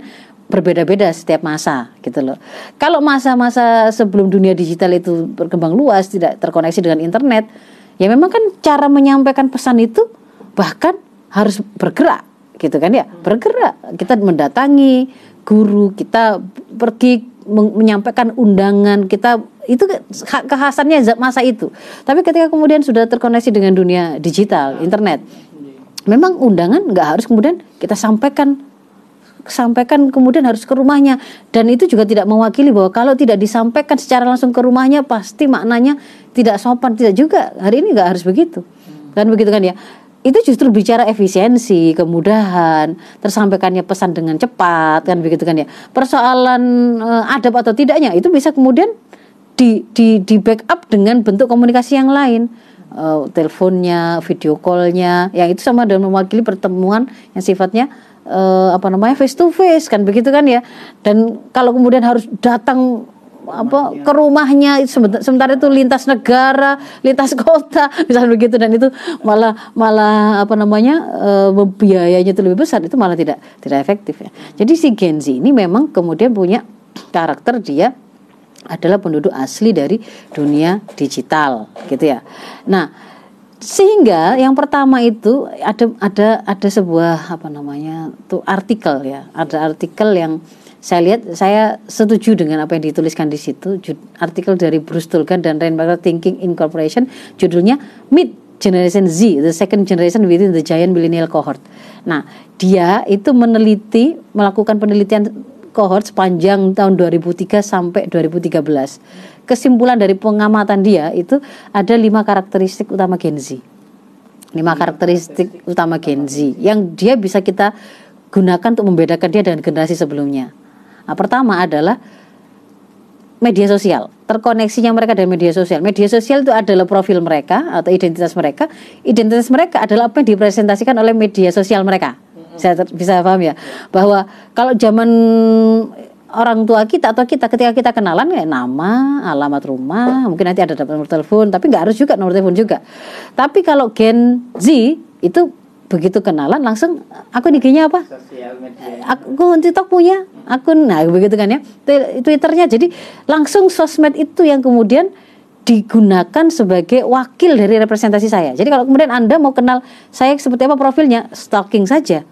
berbeda-beda 0.52 1.08
setiap 1.16 1.40
masa 1.40 1.88
gitu 2.04 2.20
loh. 2.20 2.36
Kalau 2.76 3.00
masa-masa 3.00 3.88
sebelum 3.88 4.28
dunia 4.28 4.52
digital 4.52 4.92
itu 4.92 5.24
berkembang 5.32 5.72
luas 5.72 6.12
tidak 6.12 6.36
terkoneksi 6.44 6.76
dengan 6.84 7.00
internet, 7.00 7.48
ya 7.96 8.12
memang 8.12 8.28
kan 8.28 8.44
cara 8.60 8.92
menyampaikan 8.92 9.48
pesan 9.48 9.80
itu 9.80 10.04
bahkan 10.52 11.00
harus 11.32 11.64
bergerak 11.80 12.28
gitu 12.60 12.76
kan 12.76 12.92
ya, 12.92 13.08
bergerak. 13.08 13.96
Kita 13.96 14.20
mendatangi 14.20 15.08
guru, 15.48 15.96
kita 15.96 16.36
pergi 16.76 17.24
men- 17.48 17.72
menyampaikan 17.72 18.36
undangan, 18.36 19.08
kita 19.08 19.40
itu 19.70 19.84
ke- 19.86 20.02
kekhasannya 20.46 21.06
masa 21.18 21.42
itu. 21.46 21.70
Tapi 22.02 22.26
ketika 22.26 22.50
kemudian 22.50 22.82
sudah 22.82 23.06
terkoneksi 23.06 23.50
dengan 23.54 23.72
dunia 23.76 24.18
digital, 24.18 24.82
internet, 24.82 25.22
memang 26.06 26.34
undangan 26.38 26.82
nggak 26.90 27.06
harus 27.18 27.24
kemudian 27.30 27.62
kita 27.78 27.94
sampaikan 27.94 28.58
sampaikan 29.42 30.10
kemudian 30.14 30.46
harus 30.46 30.62
ke 30.62 30.74
rumahnya. 30.74 31.18
Dan 31.50 31.66
itu 31.70 31.90
juga 31.90 32.06
tidak 32.06 32.26
mewakili 32.30 32.70
bahwa 32.70 32.90
kalau 32.94 33.14
tidak 33.18 33.38
disampaikan 33.42 33.98
secara 33.98 34.22
langsung 34.22 34.54
ke 34.54 34.60
rumahnya 34.62 35.02
pasti 35.02 35.50
maknanya 35.50 35.98
tidak 36.30 36.62
sopan. 36.62 36.94
Tidak 36.94 37.14
juga 37.14 37.50
hari 37.58 37.82
ini 37.82 37.94
nggak 37.94 38.08
harus 38.14 38.22
begitu. 38.22 38.62
Kan 39.14 39.28
begitu 39.30 39.50
kan 39.50 39.62
ya? 39.62 39.74
Itu 40.22 40.38
justru 40.46 40.70
bicara 40.70 41.02
efisiensi 41.10 41.98
kemudahan 41.98 42.94
tersampaikannya 43.18 43.82
pesan 43.82 44.14
dengan 44.14 44.38
cepat 44.38 45.02
kan 45.02 45.18
begitu 45.18 45.42
kan 45.42 45.58
ya? 45.58 45.66
Persoalan 45.90 46.62
eh, 47.02 47.34
adab 47.34 47.58
atau 47.58 47.74
tidaknya 47.74 48.14
itu 48.14 48.30
bisa 48.30 48.54
kemudian 48.54 48.94
di 49.62 49.86
di 49.94 50.18
di 50.18 50.42
backup 50.42 50.90
dengan 50.90 51.22
bentuk 51.22 51.46
komunikasi 51.46 51.94
yang 51.94 52.10
lain. 52.10 52.50
Eh, 52.92 53.20
teleponnya 53.32 54.20
video 54.20 54.60
callnya 54.60 55.32
yang 55.32 55.48
itu 55.48 55.64
sama 55.64 55.88
dengan 55.88 56.12
mewakili 56.12 56.44
pertemuan 56.44 57.08
yang 57.32 57.40
sifatnya 57.40 57.88
eh, 58.28 58.68
apa 58.68 58.92
namanya 58.92 59.16
face 59.16 59.32
to 59.32 59.48
face 59.48 59.88
kan 59.88 60.04
begitu 60.04 60.28
kan 60.28 60.44
ya? 60.44 60.60
Dan 61.00 61.40
kalau 61.56 61.72
kemudian 61.72 62.04
harus 62.04 62.28
datang 62.44 63.08
apa 63.42 63.96
ke 63.96 64.12
rumahnya 64.12 64.86
sementara 64.86 65.58
itu 65.58 65.66
lintas 65.66 66.06
negara 66.06 66.78
lintas 67.02 67.34
kota 67.42 67.90
misalnya 68.06 68.30
begitu 68.38 68.54
dan 68.54 68.70
itu 68.70 68.86
malah 69.26 69.56
malah 69.72 70.44
apa 70.44 70.54
namanya 70.54 70.94
eh, 71.16 71.48
biayanya 71.64 72.28
itu 72.28 72.44
lebih 72.44 72.60
besar 72.60 72.84
itu 72.84 73.00
malah 73.00 73.16
tidak 73.16 73.40
tidak 73.64 73.88
efektif 73.88 74.20
ya. 74.20 74.28
Jadi 74.60 74.72
si 74.76 74.92
Gen 74.92 75.16
Z 75.16 75.32
ini 75.32 75.48
memang 75.48 75.88
kemudian 75.88 76.28
punya 76.36 76.60
karakter 77.08 77.56
dia 77.64 77.96
adalah 78.66 78.98
penduduk 78.98 79.32
asli 79.34 79.74
dari 79.74 79.98
dunia 80.30 80.82
digital 80.94 81.70
gitu 81.88 82.14
ya. 82.14 82.20
Nah, 82.68 82.90
sehingga 83.62 84.34
yang 84.34 84.58
pertama 84.58 84.98
itu 85.06 85.46
ada 85.62 85.86
ada 86.02 86.28
ada 86.42 86.68
sebuah 86.68 87.30
apa 87.30 87.46
namanya 87.46 88.10
tuh 88.26 88.42
artikel 88.42 89.06
ya. 89.06 89.30
Ada 89.30 89.70
artikel 89.70 90.10
yang 90.18 90.42
saya 90.82 91.00
lihat 91.06 91.38
saya 91.38 91.78
setuju 91.86 92.34
dengan 92.34 92.66
apa 92.66 92.74
yang 92.74 92.90
dituliskan 92.90 93.30
di 93.30 93.38
situ. 93.38 93.78
Artikel 94.18 94.58
dari 94.58 94.82
Bruce 94.82 95.06
Tulgan 95.06 95.46
dan 95.46 95.62
Rainmaker 95.62 95.94
Thinking 96.02 96.42
Incorporation 96.42 97.06
judulnya 97.38 97.78
Meet 98.10 98.42
Generation 98.62 99.10
Z, 99.10 99.42
the 99.42 99.50
second 99.50 99.90
generation 99.90 100.26
within 100.30 100.54
the 100.54 100.62
giant 100.62 100.94
millennial 100.94 101.26
cohort. 101.26 101.58
Nah, 102.06 102.22
dia 102.62 103.02
itu 103.10 103.34
meneliti, 103.34 104.14
melakukan 104.34 104.78
penelitian 104.78 105.26
cohort 105.72 106.12
sepanjang 106.12 106.76
tahun 106.76 106.94
2003 107.00 107.64
sampai 107.64 108.06
2013. 108.06 108.62
Kesimpulan 109.48 109.98
dari 109.98 110.14
pengamatan 110.14 110.84
dia 110.84 111.10
itu 111.16 111.40
ada 111.72 111.94
lima 111.96 112.22
karakteristik 112.22 112.92
utama 112.92 113.18
Gen 113.18 113.40
Z. 113.40 113.58
Lima 114.52 114.76
karakteristik 114.76 115.64
utama 115.64 115.96
Gen 115.98 116.28
Z 116.28 116.60
yang 116.60 116.92
dia 116.92 117.16
bisa 117.16 117.40
kita 117.40 117.72
gunakan 118.28 118.68
untuk 118.76 118.86
membedakan 118.86 119.28
dia 119.32 119.42
dengan 119.42 119.60
generasi 119.64 119.96
sebelumnya. 119.96 120.52
Nah, 121.08 121.16
pertama 121.18 121.58
adalah 121.58 121.98
media 123.42 123.66
sosial 123.66 124.06
terkoneksinya 124.30 124.94
mereka 124.94 125.18
dengan 125.18 125.34
media 125.34 125.50
sosial 125.50 125.82
media 125.82 126.06
sosial 126.06 126.46
itu 126.46 126.54
adalah 126.54 126.86
profil 126.86 127.18
mereka 127.18 127.74
atau 127.74 127.90
identitas 127.90 128.38
mereka 128.38 128.70
identitas 129.02 129.50
mereka 129.50 129.82
adalah 129.82 130.06
apa 130.08 130.22
yang 130.22 130.38
dipresentasikan 130.38 130.94
oleh 130.94 131.10
media 131.10 131.50
sosial 131.50 131.82
mereka 131.82 132.14
saya 132.56 132.74
ter- 132.76 132.92
bisa 132.92 133.20
paham 133.20 133.40
ya? 133.40 133.54
Bahwa 133.88 134.24
kalau 134.52 134.72
zaman 134.74 135.08
orang 136.32 136.64
tua 136.64 136.88
kita 136.88 137.12
atau 137.12 137.28
kita 137.28 137.44
ketika 137.46 137.72
kita 137.76 137.90
kenalan 137.92 138.32
ya 138.32 138.48
nama 138.48 139.20
alamat 139.28 139.62
rumah 139.68 140.24
mungkin 140.32 140.48
nanti 140.48 140.64
ada 140.64 140.72
dapat 140.72 140.96
nomor 140.96 141.04
telepon 141.04 141.52
tapi 141.52 141.68
nggak 141.68 141.82
harus 141.88 141.96
juga 142.00 142.16
nomor 142.16 142.32
telepon 142.32 142.56
juga. 142.56 142.80
Tapi 143.36 143.60
kalau 143.60 143.92
Gen 143.92 144.40
Z 144.56 144.68
itu 145.20 145.40
begitu 145.92 146.24
kenalan 146.24 146.64
langsung 146.64 147.04
akun 147.36 147.52
IG-nya 147.52 147.92
apa? 147.92 148.00
Akun 149.04 149.60
TikTok 149.60 149.92
punya 149.92 150.24
akun. 150.48 150.88
Nah 150.88 151.04
begitu 151.04 151.36
kan 151.36 151.52
ya? 151.52 151.60
Twi- 151.84 152.24
Twitternya. 152.24 152.64
Jadi 152.64 152.88
langsung 153.28 153.68
sosmed 153.68 154.16
itu 154.16 154.40
yang 154.40 154.64
kemudian 154.64 155.12
digunakan 155.62 156.48
sebagai 156.48 157.04
wakil 157.04 157.54
dari 157.54 157.76
representasi 157.76 158.26
saya. 158.26 158.50
Jadi 158.56 158.72
kalau 158.72 158.88
kemudian 158.88 159.12
anda 159.12 159.36
mau 159.36 159.52
kenal 159.52 159.84
saya 160.08 160.32
seperti 160.34 160.64
apa 160.64 160.80
profilnya 160.80 161.28
stalking 161.30 161.84
saja 161.84 162.24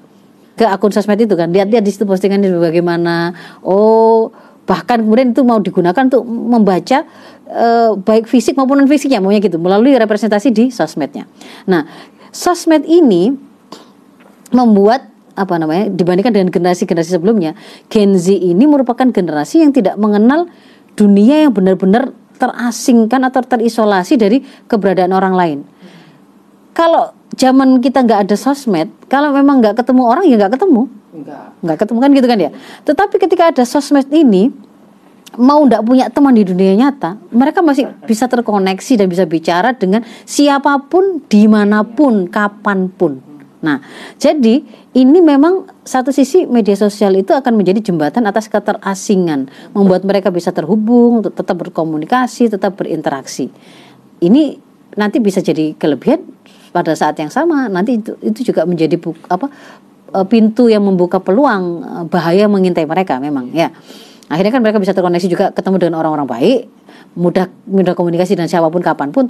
ke 0.60 0.68
akun 0.68 0.92
sosmed 0.92 1.16
itu 1.16 1.32
kan. 1.32 1.48
Lihat-lihat 1.48 1.80
di 1.80 1.88
situ 1.88 2.04
postingannya 2.04 2.52
bagaimana. 2.60 3.32
Oh 3.64 4.28
bahkan 4.68 5.00
kemudian 5.00 5.32
itu 5.32 5.40
mau 5.40 5.56
digunakan 5.56 6.04
untuk 6.04 6.22
membaca 6.28 7.08
eh, 7.48 7.90
baik 7.96 8.28
fisik 8.28 8.54
maupun 8.60 8.84
non 8.84 8.86
fisiknya 8.86 9.18
maunya 9.18 9.40
gitu 9.40 9.56
melalui 9.56 9.96
representasi 9.96 10.52
di 10.52 10.68
sosmednya. 10.68 11.24
Nah 11.64 11.88
sosmed 12.28 12.84
ini 12.84 13.32
membuat 14.52 15.08
apa 15.32 15.56
namanya 15.56 15.88
dibandingkan 15.88 16.36
dengan 16.36 16.48
generasi-generasi 16.52 17.16
sebelumnya 17.16 17.56
Gen 17.88 18.20
Z 18.20 18.36
ini 18.36 18.68
merupakan 18.68 19.08
generasi 19.08 19.64
yang 19.64 19.72
tidak 19.72 19.96
mengenal 19.96 20.46
dunia 20.92 21.48
yang 21.48 21.56
benar-benar 21.56 22.12
terasingkan 22.36 23.24
atau 23.24 23.40
terisolasi 23.44 24.20
dari 24.20 24.44
keberadaan 24.68 25.12
orang 25.16 25.34
lain. 25.36 25.58
Kalau 26.70 27.12
zaman 27.34 27.82
kita 27.82 28.06
nggak 28.06 28.30
ada 28.30 28.36
sosmed, 28.38 28.88
kalau 29.10 29.34
memang 29.34 29.58
nggak 29.58 29.78
ketemu 29.82 30.02
orang 30.06 30.24
ya 30.26 30.36
nggak 30.38 30.54
ketemu, 30.58 30.82
nggak. 31.62 31.76
Ketemu 31.82 31.98
kan 31.98 32.10
gitu 32.14 32.26
kan 32.30 32.38
ya? 32.38 32.50
Tetapi 32.86 33.14
ketika 33.18 33.42
ada 33.50 33.64
sosmed 33.66 34.06
ini 34.14 34.50
mau 35.38 35.62
ndak 35.62 35.86
punya 35.86 36.10
teman 36.10 36.34
di 36.34 36.42
dunia 36.42 36.74
nyata 36.74 37.14
mereka 37.30 37.62
masih 37.62 37.86
bisa 38.02 38.26
terkoneksi 38.26 38.98
dan 38.98 39.06
bisa 39.06 39.22
bicara 39.28 39.70
dengan 39.70 40.02
siapa 40.26 40.74
pun 40.90 41.22
di 41.30 41.46
mana 41.46 41.86
pun 41.86 42.26
kapan 42.26 42.90
pun. 42.90 43.22
Nah 43.62 43.78
jadi 44.18 44.64
ini 44.96 45.18
memang 45.22 45.70
satu 45.86 46.10
sisi 46.10 46.48
media 46.50 46.74
sosial 46.74 47.14
itu 47.14 47.30
akan 47.30 47.54
menjadi 47.54 47.92
jembatan 47.92 48.26
atas 48.26 48.50
keterasingan 48.50 49.46
membuat 49.70 50.02
mereka 50.02 50.34
bisa 50.34 50.50
terhubung 50.50 51.22
tetap 51.22 51.54
berkomunikasi 51.60 52.50
tetap 52.50 52.74
berinteraksi. 52.74 53.52
Ini 54.20 54.58
nanti 54.98 55.22
bisa 55.22 55.38
jadi 55.38 55.78
kelebihan 55.78 56.39
pada 56.70 56.94
saat 56.94 57.18
yang 57.18 57.30
sama 57.30 57.66
nanti 57.66 57.98
itu 57.98 58.14
itu 58.22 58.54
juga 58.54 58.62
menjadi 58.64 58.94
bu, 58.96 59.14
apa 59.26 59.50
eh, 60.14 60.26
pintu 60.26 60.70
yang 60.70 60.86
membuka 60.86 61.18
peluang 61.18 61.62
eh, 61.82 62.04
bahaya 62.06 62.46
mengintai 62.46 62.86
mereka 62.86 63.18
memang 63.18 63.50
ya. 63.50 63.70
Akhirnya 64.30 64.54
kan 64.54 64.62
mereka 64.62 64.78
bisa 64.78 64.94
terkoneksi 64.94 65.26
juga 65.26 65.50
ketemu 65.50 65.76
dengan 65.82 65.98
orang-orang 65.98 66.28
baik 66.30 66.60
mudah 67.18 67.50
mudah 67.66 67.98
komunikasi 67.98 68.38
dan 68.38 68.46
siapa 68.46 68.70
pun 68.70 68.78
kapan 68.78 69.10
pun 69.10 69.26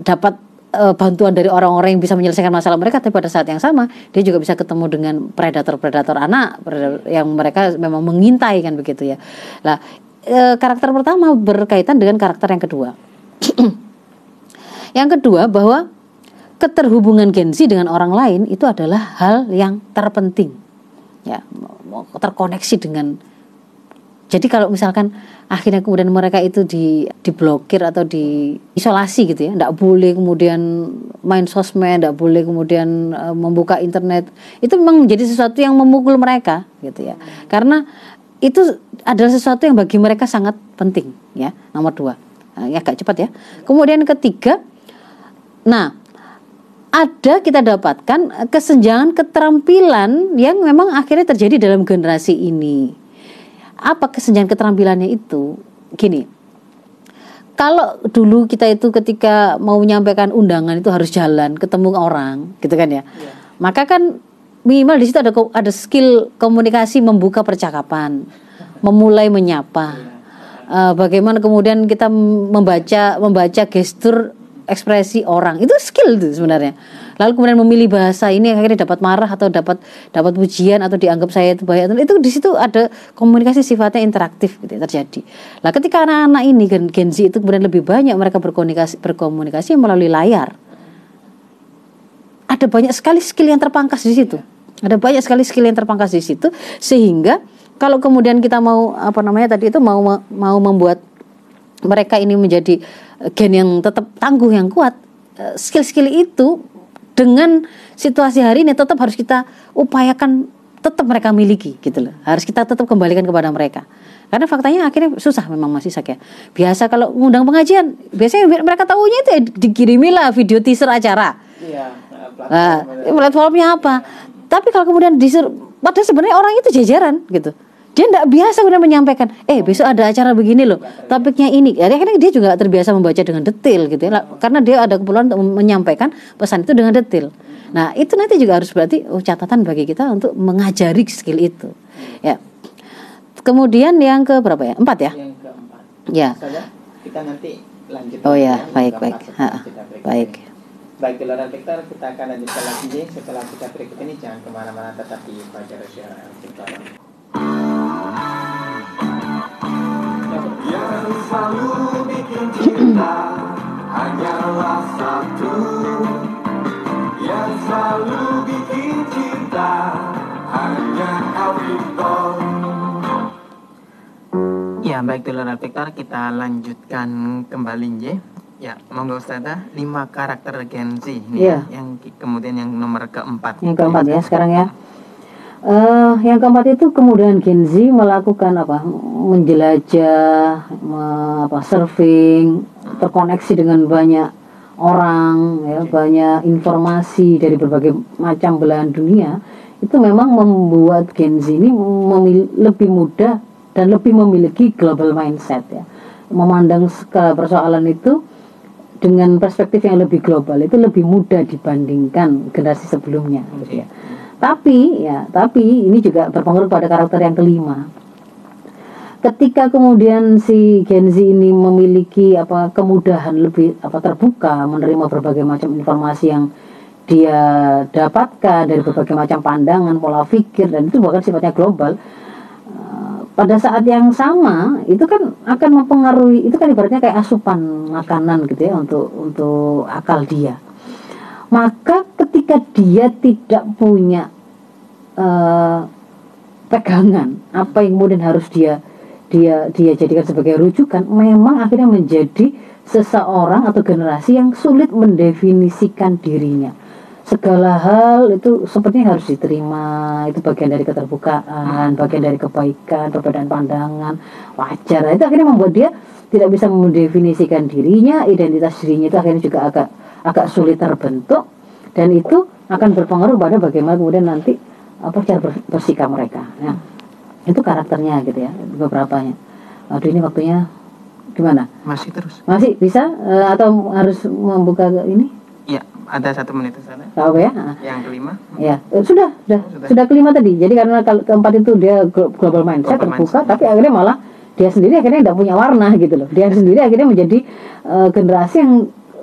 dapat 0.00 0.40
eh, 0.72 0.94
bantuan 0.96 1.36
dari 1.36 1.52
orang-orang 1.52 1.96
yang 1.96 2.02
bisa 2.02 2.16
menyelesaikan 2.16 2.52
masalah 2.52 2.80
mereka. 2.80 3.04
Tapi 3.04 3.12
pada 3.12 3.28
saat 3.28 3.44
yang 3.48 3.60
sama 3.60 3.88
dia 4.16 4.24
juga 4.24 4.40
bisa 4.40 4.56
ketemu 4.56 4.84
dengan 4.88 5.14
predator-predator 5.28 6.16
anak 6.16 6.64
predator 6.64 7.04
yang 7.04 7.28
mereka 7.36 7.76
memang 7.76 8.00
mengintai 8.00 8.64
kan 8.64 8.80
begitu 8.80 9.12
ya. 9.12 9.16
Lah 9.60 9.76
eh, 10.24 10.56
karakter 10.56 10.88
pertama 10.96 11.36
berkaitan 11.36 12.00
dengan 12.00 12.16
karakter 12.16 12.48
yang 12.48 12.62
kedua. 12.62 12.88
Yang 14.90 15.22
kedua 15.22 15.46
bahwa 15.46 15.86
keterhubungan 16.60 17.32
Gen 17.32 17.56
Z 17.56 17.66
dengan 17.72 17.88
orang 17.88 18.12
lain 18.12 18.40
itu 18.46 18.68
adalah 18.68 19.16
hal 19.16 19.48
yang 19.48 19.80
terpenting. 19.96 20.52
Ya, 21.24 21.44
terkoneksi 22.16 22.76
dengan 22.80 23.20
jadi 24.30 24.46
kalau 24.46 24.70
misalkan 24.70 25.10
akhirnya 25.50 25.82
kemudian 25.82 26.06
mereka 26.06 26.38
itu 26.38 26.62
di 26.62 27.02
diblokir 27.26 27.82
atau 27.82 28.06
diisolasi 28.06 29.34
gitu 29.34 29.50
ya, 29.50 29.52
tidak 29.58 29.74
boleh 29.74 30.14
kemudian 30.14 30.60
main 31.26 31.50
sosmed, 31.50 31.98
tidak 31.98 32.14
boleh 32.14 32.46
kemudian 32.46 33.10
e, 33.10 33.24
membuka 33.34 33.82
internet, 33.82 34.30
itu 34.62 34.78
memang 34.78 35.02
menjadi 35.02 35.26
sesuatu 35.26 35.58
yang 35.58 35.74
memukul 35.74 36.14
mereka 36.14 36.62
gitu 36.78 37.10
ya, 37.10 37.18
karena 37.50 37.82
itu 38.38 38.78
adalah 39.02 39.34
sesuatu 39.34 39.66
yang 39.66 39.74
bagi 39.74 39.98
mereka 39.98 40.30
sangat 40.30 40.54
penting 40.78 41.10
ya, 41.34 41.50
nomor 41.74 41.90
dua, 41.90 42.14
Nah, 42.54 42.70
ya 42.70 42.78
agak 42.78 43.02
cepat 43.02 43.16
ya. 43.26 43.28
Kemudian 43.66 44.06
ketiga, 44.06 44.62
nah 45.66 45.99
ada 46.90 47.38
kita 47.38 47.62
dapatkan 47.62 48.50
kesenjangan 48.50 49.14
keterampilan 49.14 50.34
yang 50.34 50.58
memang 50.58 50.90
akhirnya 50.94 51.30
terjadi 51.30 51.70
dalam 51.70 51.86
generasi 51.86 52.34
ini. 52.34 52.90
Apa 53.78 54.10
kesenjangan 54.10 54.50
keterampilannya 54.50 55.08
itu? 55.08 55.56
Gini, 55.94 56.26
kalau 57.54 58.00
dulu 58.08 58.48
kita 58.50 58.66
itu 58.72 58.88
ketika 58.88 59.60
mau 59.60 59.78
menyampaikan 59.78 60.34
undangan 60.34 60.80
itu 60.80 60.90
harus 60.90 61.12
jalan, 61.12 61.60
ketemu 61.60 61.92
orang, 61.92 62.56
gitu 62.64 62.74
kan 62.74 62.88
ya. 62.88 63.02
Maka 63.60 63.84
kan 63.84 64.16
minimal 64.66 64.96
di 64.96 65.04
situ 65.08 65.20
ada 65.20 65.32
ada 65.52 65.68
skill 65.68 66.32
komunikasi 66.40 67.04
membuka 67.04 67.44
percakapan, 67.44 68.24
memulai 68.80 69.28
menyapa. 69.28 69.96
Eh, 70.70 70.92
bagaimana 70.94 71.42
kemudian 71.42 71.84
kita 71.84 72.06
membaca 72.08 73.18
membaca 73.18 73.62
gestur 73.66 74.32
ekspresi 74.70 75.26
orang. 75.26 75.58
Itu 75.58 75.74
skill 75.82 76.14
itu 76.14 76.38
sebenarnya. 76.38 76.78
Lalu 77.18 77.30
kemudian 77.34 77.58
memilih 77.58 77.90
bahasa 77.90 78.30
ini 78.30 78.54
akhirnya 78.54 78.86
dapat 78.86 79.02
marah 79.02 79.26
atau 79.26 79.50
dapat 79.50 79.82
dapat 80.14 80.32
pujian 80.38 80.80
atau 80.80 80.94
dianggap 80.94 81.34
saya 81.34 81.58
itu 81.58 81.66
baik 81.66 81.90
itu 81.98 82.14
di 82.22 82.30
situ 82.30 82.54
ada 82.54 82.86
komunikasi 83.18 83.66
sifatnya 83.66 84.00
interaktif 84.00 84.62
gitu 84.62 84.78
ya, 84.78 84.80
terjadi. 84.86 85.20
Lah 85.60 85.74
ketika 85.74 86.06
anak-anak 86.06 86.42
ini 86.46 86.64
gen, 86.70 86.84
Gen 86.88 87.10
Z 87.10 87.34
itu 87.34 87.36
kemudian 87.42 87.66
lebih 87.66 87.82
banyak 87.82 88.14
mereka 88.14 88.38
berkomunikasi 88.38 89.02
berkomunikasi 89.02 89.74
melalui 89.74 90.08
layar. 90.08 90.54
Ada 92.46 92.70
banyak 92.70 92.94
sekali 92.94 93.18
skill 93.18 93.50
yang 93.50 93.60
terpangkas 93.60 94.06
di 94.06 94.14
situ. 94.14 94.38
Ada 94.80 94.96
banyak 94.96 95.20
sekali 95.20 95.42
skill 95.44 95.66
yang 95.66 95.76
terpangkas 95.76 96.14
di 96.14 96.22
situ 96.22 96.48
sehingga 96.80 97.42
kalau 97.76 98.00
kemudian 98.00 98.40
kita 98.40 98.60
mau 98.60 98.96
apa 98.96 99.20
namanya 99.20 99.56
tadi 99.56 99.68
itu 99.68 99.80
mau 99.80 100.00
mau 100.28 100.56
membuat 100.56 101.09
mereka 101.84 102.16
ini 102.20 102.34
menjadi 102.36 102.80
eh, 103.24 103.30
gen 103.32 103.52
yang 103.54 103.70
tetap 103.80 104.08
tangguh 104.16 104.50
yang 104.52 104.68
kuat 104.68 104.96
eh, 105.36 105.54
skill-skill 105.56 106.08
itu 106.08 106.62
dengan 107.14 107.66
situasi 107.98 108.40
hari 108.40 108.64
ini 108.64 108.72
tetap 108.72 108.96
harus 108.96 109.18
kita 109.18 109.44
upayakan 109.76 110.48
tetap 110.80 111.04
mereka 111.04 111.28
miliki 111.36 111.76
gitu 111.84 112.08
loh. 112.08 112.14
Harus 112.24 112.48
kita 112.48 112.64
tetap 112.64 112.88
kembalikan 112.88 113.20
kepada 113.20 113.52
mereka. 113.52 113.84
Karena 114.32 114.46
faktanya 114.48 114.80
akhirnya 114.88 115.18
susah 115.20 115.44
memang 115.50 115.68
masih 115.68 115.90
sakit 115.90 116.16
biasa 116.54 116.86
kalau 116.86 117.10
ngundang 117.10 117.42
pengajian 117.44 117.98
biasanya 118.14 118.46
mereka 118.62 118.86
tahunya 118.86 119.18
itu 119.26 119.30
ya 119.34 119.40
dikirimi 119.42 120.08
lah 120.14 120.30
video 120.32 120.62
teaser 120.62 120.88
acara. 120.88 121.36
Iya 121.60 122.10
Nah, 122.48 122.86
platformnya 123.04 123.76
apa? 123.76 124.00
Tapi 124.48 124.72
kalau 124.72 124.88
kemudian 124.88 125.20
disuruh, 125.20 125.52
padahal 125.84 126.06
sebenarnya 126.06 126.36
orang 126.38 126.52
itu 126.62 126.68
jajaran 126.80 127.14
gitu. 127.28 127.52
Dia 127.90 128.06
tidak 128.06 128.26
biasa 128.30 128.62
kemudian 128.62 128.82
menyampaikan, 128.82 129.26
eh 129.50 129.60
besok 129.66 129.82
ada 129.90 130.06
acara 130.06 130.30
begini 130.30 130.62
loh, 130.62 130.78
topiknya 131.10 131.50
ini. 131.50 131.74
Jadi 131.74 131.90
akhirnya 131.90 132.16
dia 132.22 132.30
juga 132.30 132.54
terbiasa 132.54 132.94
membaca 132.94 133.18
dengan 133.18 133.42
detail 133.42 133.90
gitu 133.90 134.02
ya, 134.06 134.22
karena 134.38 134.58
dia 134.62 134.86
ada 134.86 134.94
keperluan 134.94 135.26
untuk 135.26 135.42
menyampaikan 135.58 136.14
pesan 136.38 136.62
itu 136.62 136.72
dengan 136.72 136.94
detail. 136.94 137.34
Nah 137.74 137.90
itu 137.98 138.14
nanti 138.14 138.38
juga 138.38 138.62
harus 138.62 138.70
berarti 138.70 139.06
oh, 139.10 139.18
catatan 139.18 139.66
bagi 139.66 139.86
kita 139.90 140.06
untuk 140.06 140.34
mengajari 140.38 141.02
skill 141.10 141.38
itu. 141.42 141.74
Ya. 142.22 142.38
Kemudian 143.42 143.98
yang 143.98 144.22
ke 144.22 144.38
berapa 144.38 144.62
ya? 144.62 144.74
Empat 144.78 144.98
ya? 145.00 145.12
yang 145.16 145.32
keempat 145.40 145.82
Ya. 146.14 146.30
kita 147.02 147.20
nanti 147.26 147.58
lanjut 147.90 148.18
Oh 148.22 148.36
ya, 148.38 148.70
baik 148.70 149.02
baik. 149.02 149.18
Ha, 149.34 149.66
baik. 150.06 150.30
ini. 150.38 150.48
Baik, 151.00 151.16
Dolar 151.16 151.48
Victor, 151.48 151.80
kita 151.88 152.12
akan 152.12 152.26
lanjutkan 152.36 152.60
lagi 152.60 153.00
setelah 153.08 153.40
kita 153.40 153.66
berikut 153.72 153.96
ini. 154.04 154.20
Jangan 154.20 154.44
ke 154.44 154.50
mana-mana, 154.52 154.92
tetap 154.92 155.24
di 155.24 155.32
Fajar 155.48 155.80
Syara 155.88 156.28
Yang 160.70 161.26
selalu 161.26 162.06
bikin 162.06 162.46
cinta 162.62 163.34
hanyalah 163.90 164.86
satu 164.94 165.54
Yang 167.18 167.50
selalu 167.66 168.22
bikin 168.46 168.96
cinta 169.10 169.72
hanya 170.54 171.10
Alvito 171.34 172.18
Ya 174.86 175.02
baik 175.02 175.26
Dolar 175.26 175.58
Victor 175.58 175.90
kita 175.90 176.30
lanjutkan 176.30 177.08
kembali 177.50 177.88
J. 177.98 178.04
Ya 178.62 178.78
monggo 178.94 179.18
Ustazah 179.18 179.66
lima 179.74 180.06
karakter 180.06 180.54
Gen 180.70 181.02
Z 181.02 181.18
nih 181.34 181.50
ya, 181.50 181.66
yang 181.72 181.98
kemudian 181.98 182.54
yang 182.60 182.70
nomor 182.70 183.10
keempat. 183.10 183.58
Yang 183.64 183.74
keempat 183.74 184.04
ya 184.06 184.20
sekarang 184.22 184.50
ya. 184.54 184.66
Eh, 185.60 186.14
yang 186.24 186.40
keempat 186.40 186.72
itu 186.72 186.88
kemudian 186.88 187.36
Gen 187.44 187.68
Z 187.68 187.76
melakukan 187.92 188.56
apa? 188.56 188.80
Menjelajah, 189.28 190.72
me- 190.80 191.44
apa? 191.52 191.60
Surfing, 191.60 192.64
terkoneksi 192.96 193.52
dengan 193.60 193.84
banyak 193.84 194.32
orang, 194.80 195.68
ya, 195.68 195.80
banyak 195.84 196.48
informasi 196.48 197.36
dari 197.36 197.60
berbagai 197.60 197.92
macam 198.16 198.56
belahan 198.56 198.88
dunia. 198.88 199.36
Itu 199.84 200.00
memang 200.00 200.32
membuat 200.32 201.12
Gen 201.12 201.44
Z 201.44 201.52
ini 201.52 201.68
lebih 202.56 202.88
mudah 202.88 203.36
dan 203.76 203.92
lebih 203.92 204.16
memiliki 204.16 204.72
global 204.72 205.12
mindset 205.12 205.68
ya. 205.68 205.84
Memandang 206.32 206.88
segala 206.88 207.36
persoalan 207.36 207.84
itu 207.84 208.24
dengan 208.96 209.36
perspektif 209.36 209.84
yang 209.84 210.00
lebih 210.00 210.24
global 210.24 210.56
itu 210.60 210.80
lebih 210.80 211.04
mudah 211.04 211.44
dibandingkan 211.44 212.48
generasi 212.52 212.88
sebelumnya 212.88 213.44
gitu 213.60 213.84
ya. 213.84 213.88
Tapi 214.40 215.04
ya, 215.04 215.28
tapi 215.28 215.60
ini 215.60 216.00
juga 216.00 216.32
berpengaruh 216.32 216.72
pada 216.72 216.88
karakter 216.88 217.20
yang 217.20 217.36
kelima. 217.36 217.92
Ketika 219.20 219.68
kemudian 219.68 220.40
si 220.40 220.80
Gen 220.88 221.12
Z 221.12 221.20
ini 221.20 221.52
memiliki 221.52 222.40
apa 222.40 222.72
kemudahan 222.72 223.36
lebih 223.36 223.76
apa 223.84 224.00
terbuka 224.00 224.64
menerima 224.64 225.12
berbagai 225.12 225.44
macam 225.44 225.76
informasi 225.76 226.32
yang 226.32 226.48
dia 227.04 227.36
dapatkan 227.92 228.64
dari 228.64 228.80
berbagai 228.80 229.12
macam 229.12 229.44
pandangan, 229.44 230.00
pola 230.00 230.24
pikir 230.24 230.72
dan 230.72 230.88
itu 230.88 231.04
bahkan 231.04 231.20
sifatnya 231.20 231.52
global. 231.52 232.00
Eh, 232.64 233.18
pada 233.36 233.60
saat 233.60 233.84
yang 233.84 234.08
sama 234.08 234.80
itu 234.88 235.04
kan 235.04 235.36
akan 235.44 235.84
mempengaruhi 235.84 236.48
itu 236.48 236.56
kan 236.56 236.72
ibaratnya 236.72 237.04
kayak 237.04 237.20
asupan 237.20 237.92
makanan 237.92 238.48
gitu 238.48 238.72
ya 238.72 238.74
untuk 238.80 239.12
untuk 239.12 239.84
akal 239.84 240.24
dia 240.24 240.56
maka 241.50 242.06
ketika 242.50 242.74
dia 242.74 243.06
tidak 243.14 243.64
punya 243.78 244.26
eh, 245.14 245.80
pegangan 246.66 247.38
apa 247.54 247.78
yang 247.86 247.94
kemudian 247.94 248.22
harus 248.26 248.50
dia 248.50 248.82
dia 249.30 249.70
dia 249.70 249.94
jadikan 249.94 250.26
sebagai 250.26 250.58
rujukan 250.58 251.06
memang 251.06 251.62
akhirnya 251.62 251.86
menjadi 251.86 252.50
seseorang 252.82 253.70
atau 253.70 253.86
generasi 253.86 254.34
yang 254.34 254.50
sulit 254.58 254.90
mendefinisikan 254.90 256.18
dirinya. 256.18 256.74
Segala 257.22 257.78
hal 257.78 258.34
itu 258.34 258.66
sepertinya 258.66 259.14
harus 259.14 259.30
diterima 259.30 260.26
itu 260.26 260.42
bagian 260.42 260.74
dari 260.74 260.82
keterbukaan 260.82 261.94
bagian 261.94 262.22
dari 262.26 262.38
kebaikan 262.42 263.14
perbedaan 263.14 263.46
pandangan 263.46 264.18
wajar. 264.58 265.14
Itu 265.14 265.22
akhirnya 265.22 265.46
membuat 265.46 265.70
dia 265.70 265.94
tidak 266.34 266.50
bisa 266.50 266.66
mendefinisikan 266.66 267.70
dirinya 267.70 268.26
identitas 268.26 268.74
dirinya 268.82 269.06
itu 269.06 269.18
akhirnya 269.22 269.42
juga 269.46 269.58
agak 269.70 269.88
agak 270.26 270.46
sulit 270.50 270.74
terbentuk 270.74 271.59
dan 271.92 272.08
itu 272.10 272.36
akan 272.66 272.88
berpengaruh 272.92 273.34
pada 273.34 273.56
bagaimana 273.58 273.94
kemudian 273.94 274.24
nanti 274.24 274.54
apa 274.98 275.18
cara 275.20 275.40
ber- 275.40 275.64
bersikap 275.66 276.06
mereka 276.06 276.44
nah 276.58 276.76
itu 277.42 277.58
karakternya 277.58 278.20
gitu 278.22 278.38
ya 278.38 278.52
beberapanya 278.74 279.34
aduh 279.88 280.06
ini 280.06 280.20
waktunya 280.20 280.68
gimana 281.30 281.66
Masih 281.82 282.10
terus. 282.10 282.42
masih 282.44 282.74
bisa 282.74 283.06
Eh, 283.16 283.46
atau 283.48 283.90
harus 283.90 284.18
membuka 284.24 284.86
ini 285.02 285.30
Ya, 285.62 285.78
ada 286.04 286.34
satu 286.34 286.50
menit 286.50 286.74
sana. 286.82 287.06
Tahu 287.14 287.38
ya. 287.38 287.54
Yang 287.78 287.98
kelima. 288.02 288.34
Ya, 288.58 288.82
eh, 288.90 288.98
sudah, 289.00 289.30
sudah, 289.40 289.60
Sudah. 289.64 289.86
sudah 289.86 290.04
kelima 290.04 290.34
tadi. 290.34 290.58
Jadi 290.58 290.74
karena 290.74 290.98
kal- 291.00 291.22
keempat 291.22 291.62
itu 291.62 291.78
dia 291.78 292.02
glo- 292.02 292.34
global 292.34 292.66
mindset 292.66 292.98
Global 292.98 293.06
terbuka, 293.14 293.38
mindset. 293.38 293.46
tapi 293.46 293.64
akhirnya 293.64 293.92
malah 293.92 294.16
dia 294.52 294.66
sendiri 294.66 294.98
akhirnya 294.98 295.22
tidak 295.22 295.36
punya 295.36 295.54
warna 295.54 295.94
gitu 295.94 296.14
loh. 296.16 296.26
Dia 296.28 296.50
sendiri 296.50 296.82
akhirnya 296.82 297.06
menjadi 297.06 297.38
eh, 297.86 298.08
generasi 298.10 298.56
yang 298.58 298.72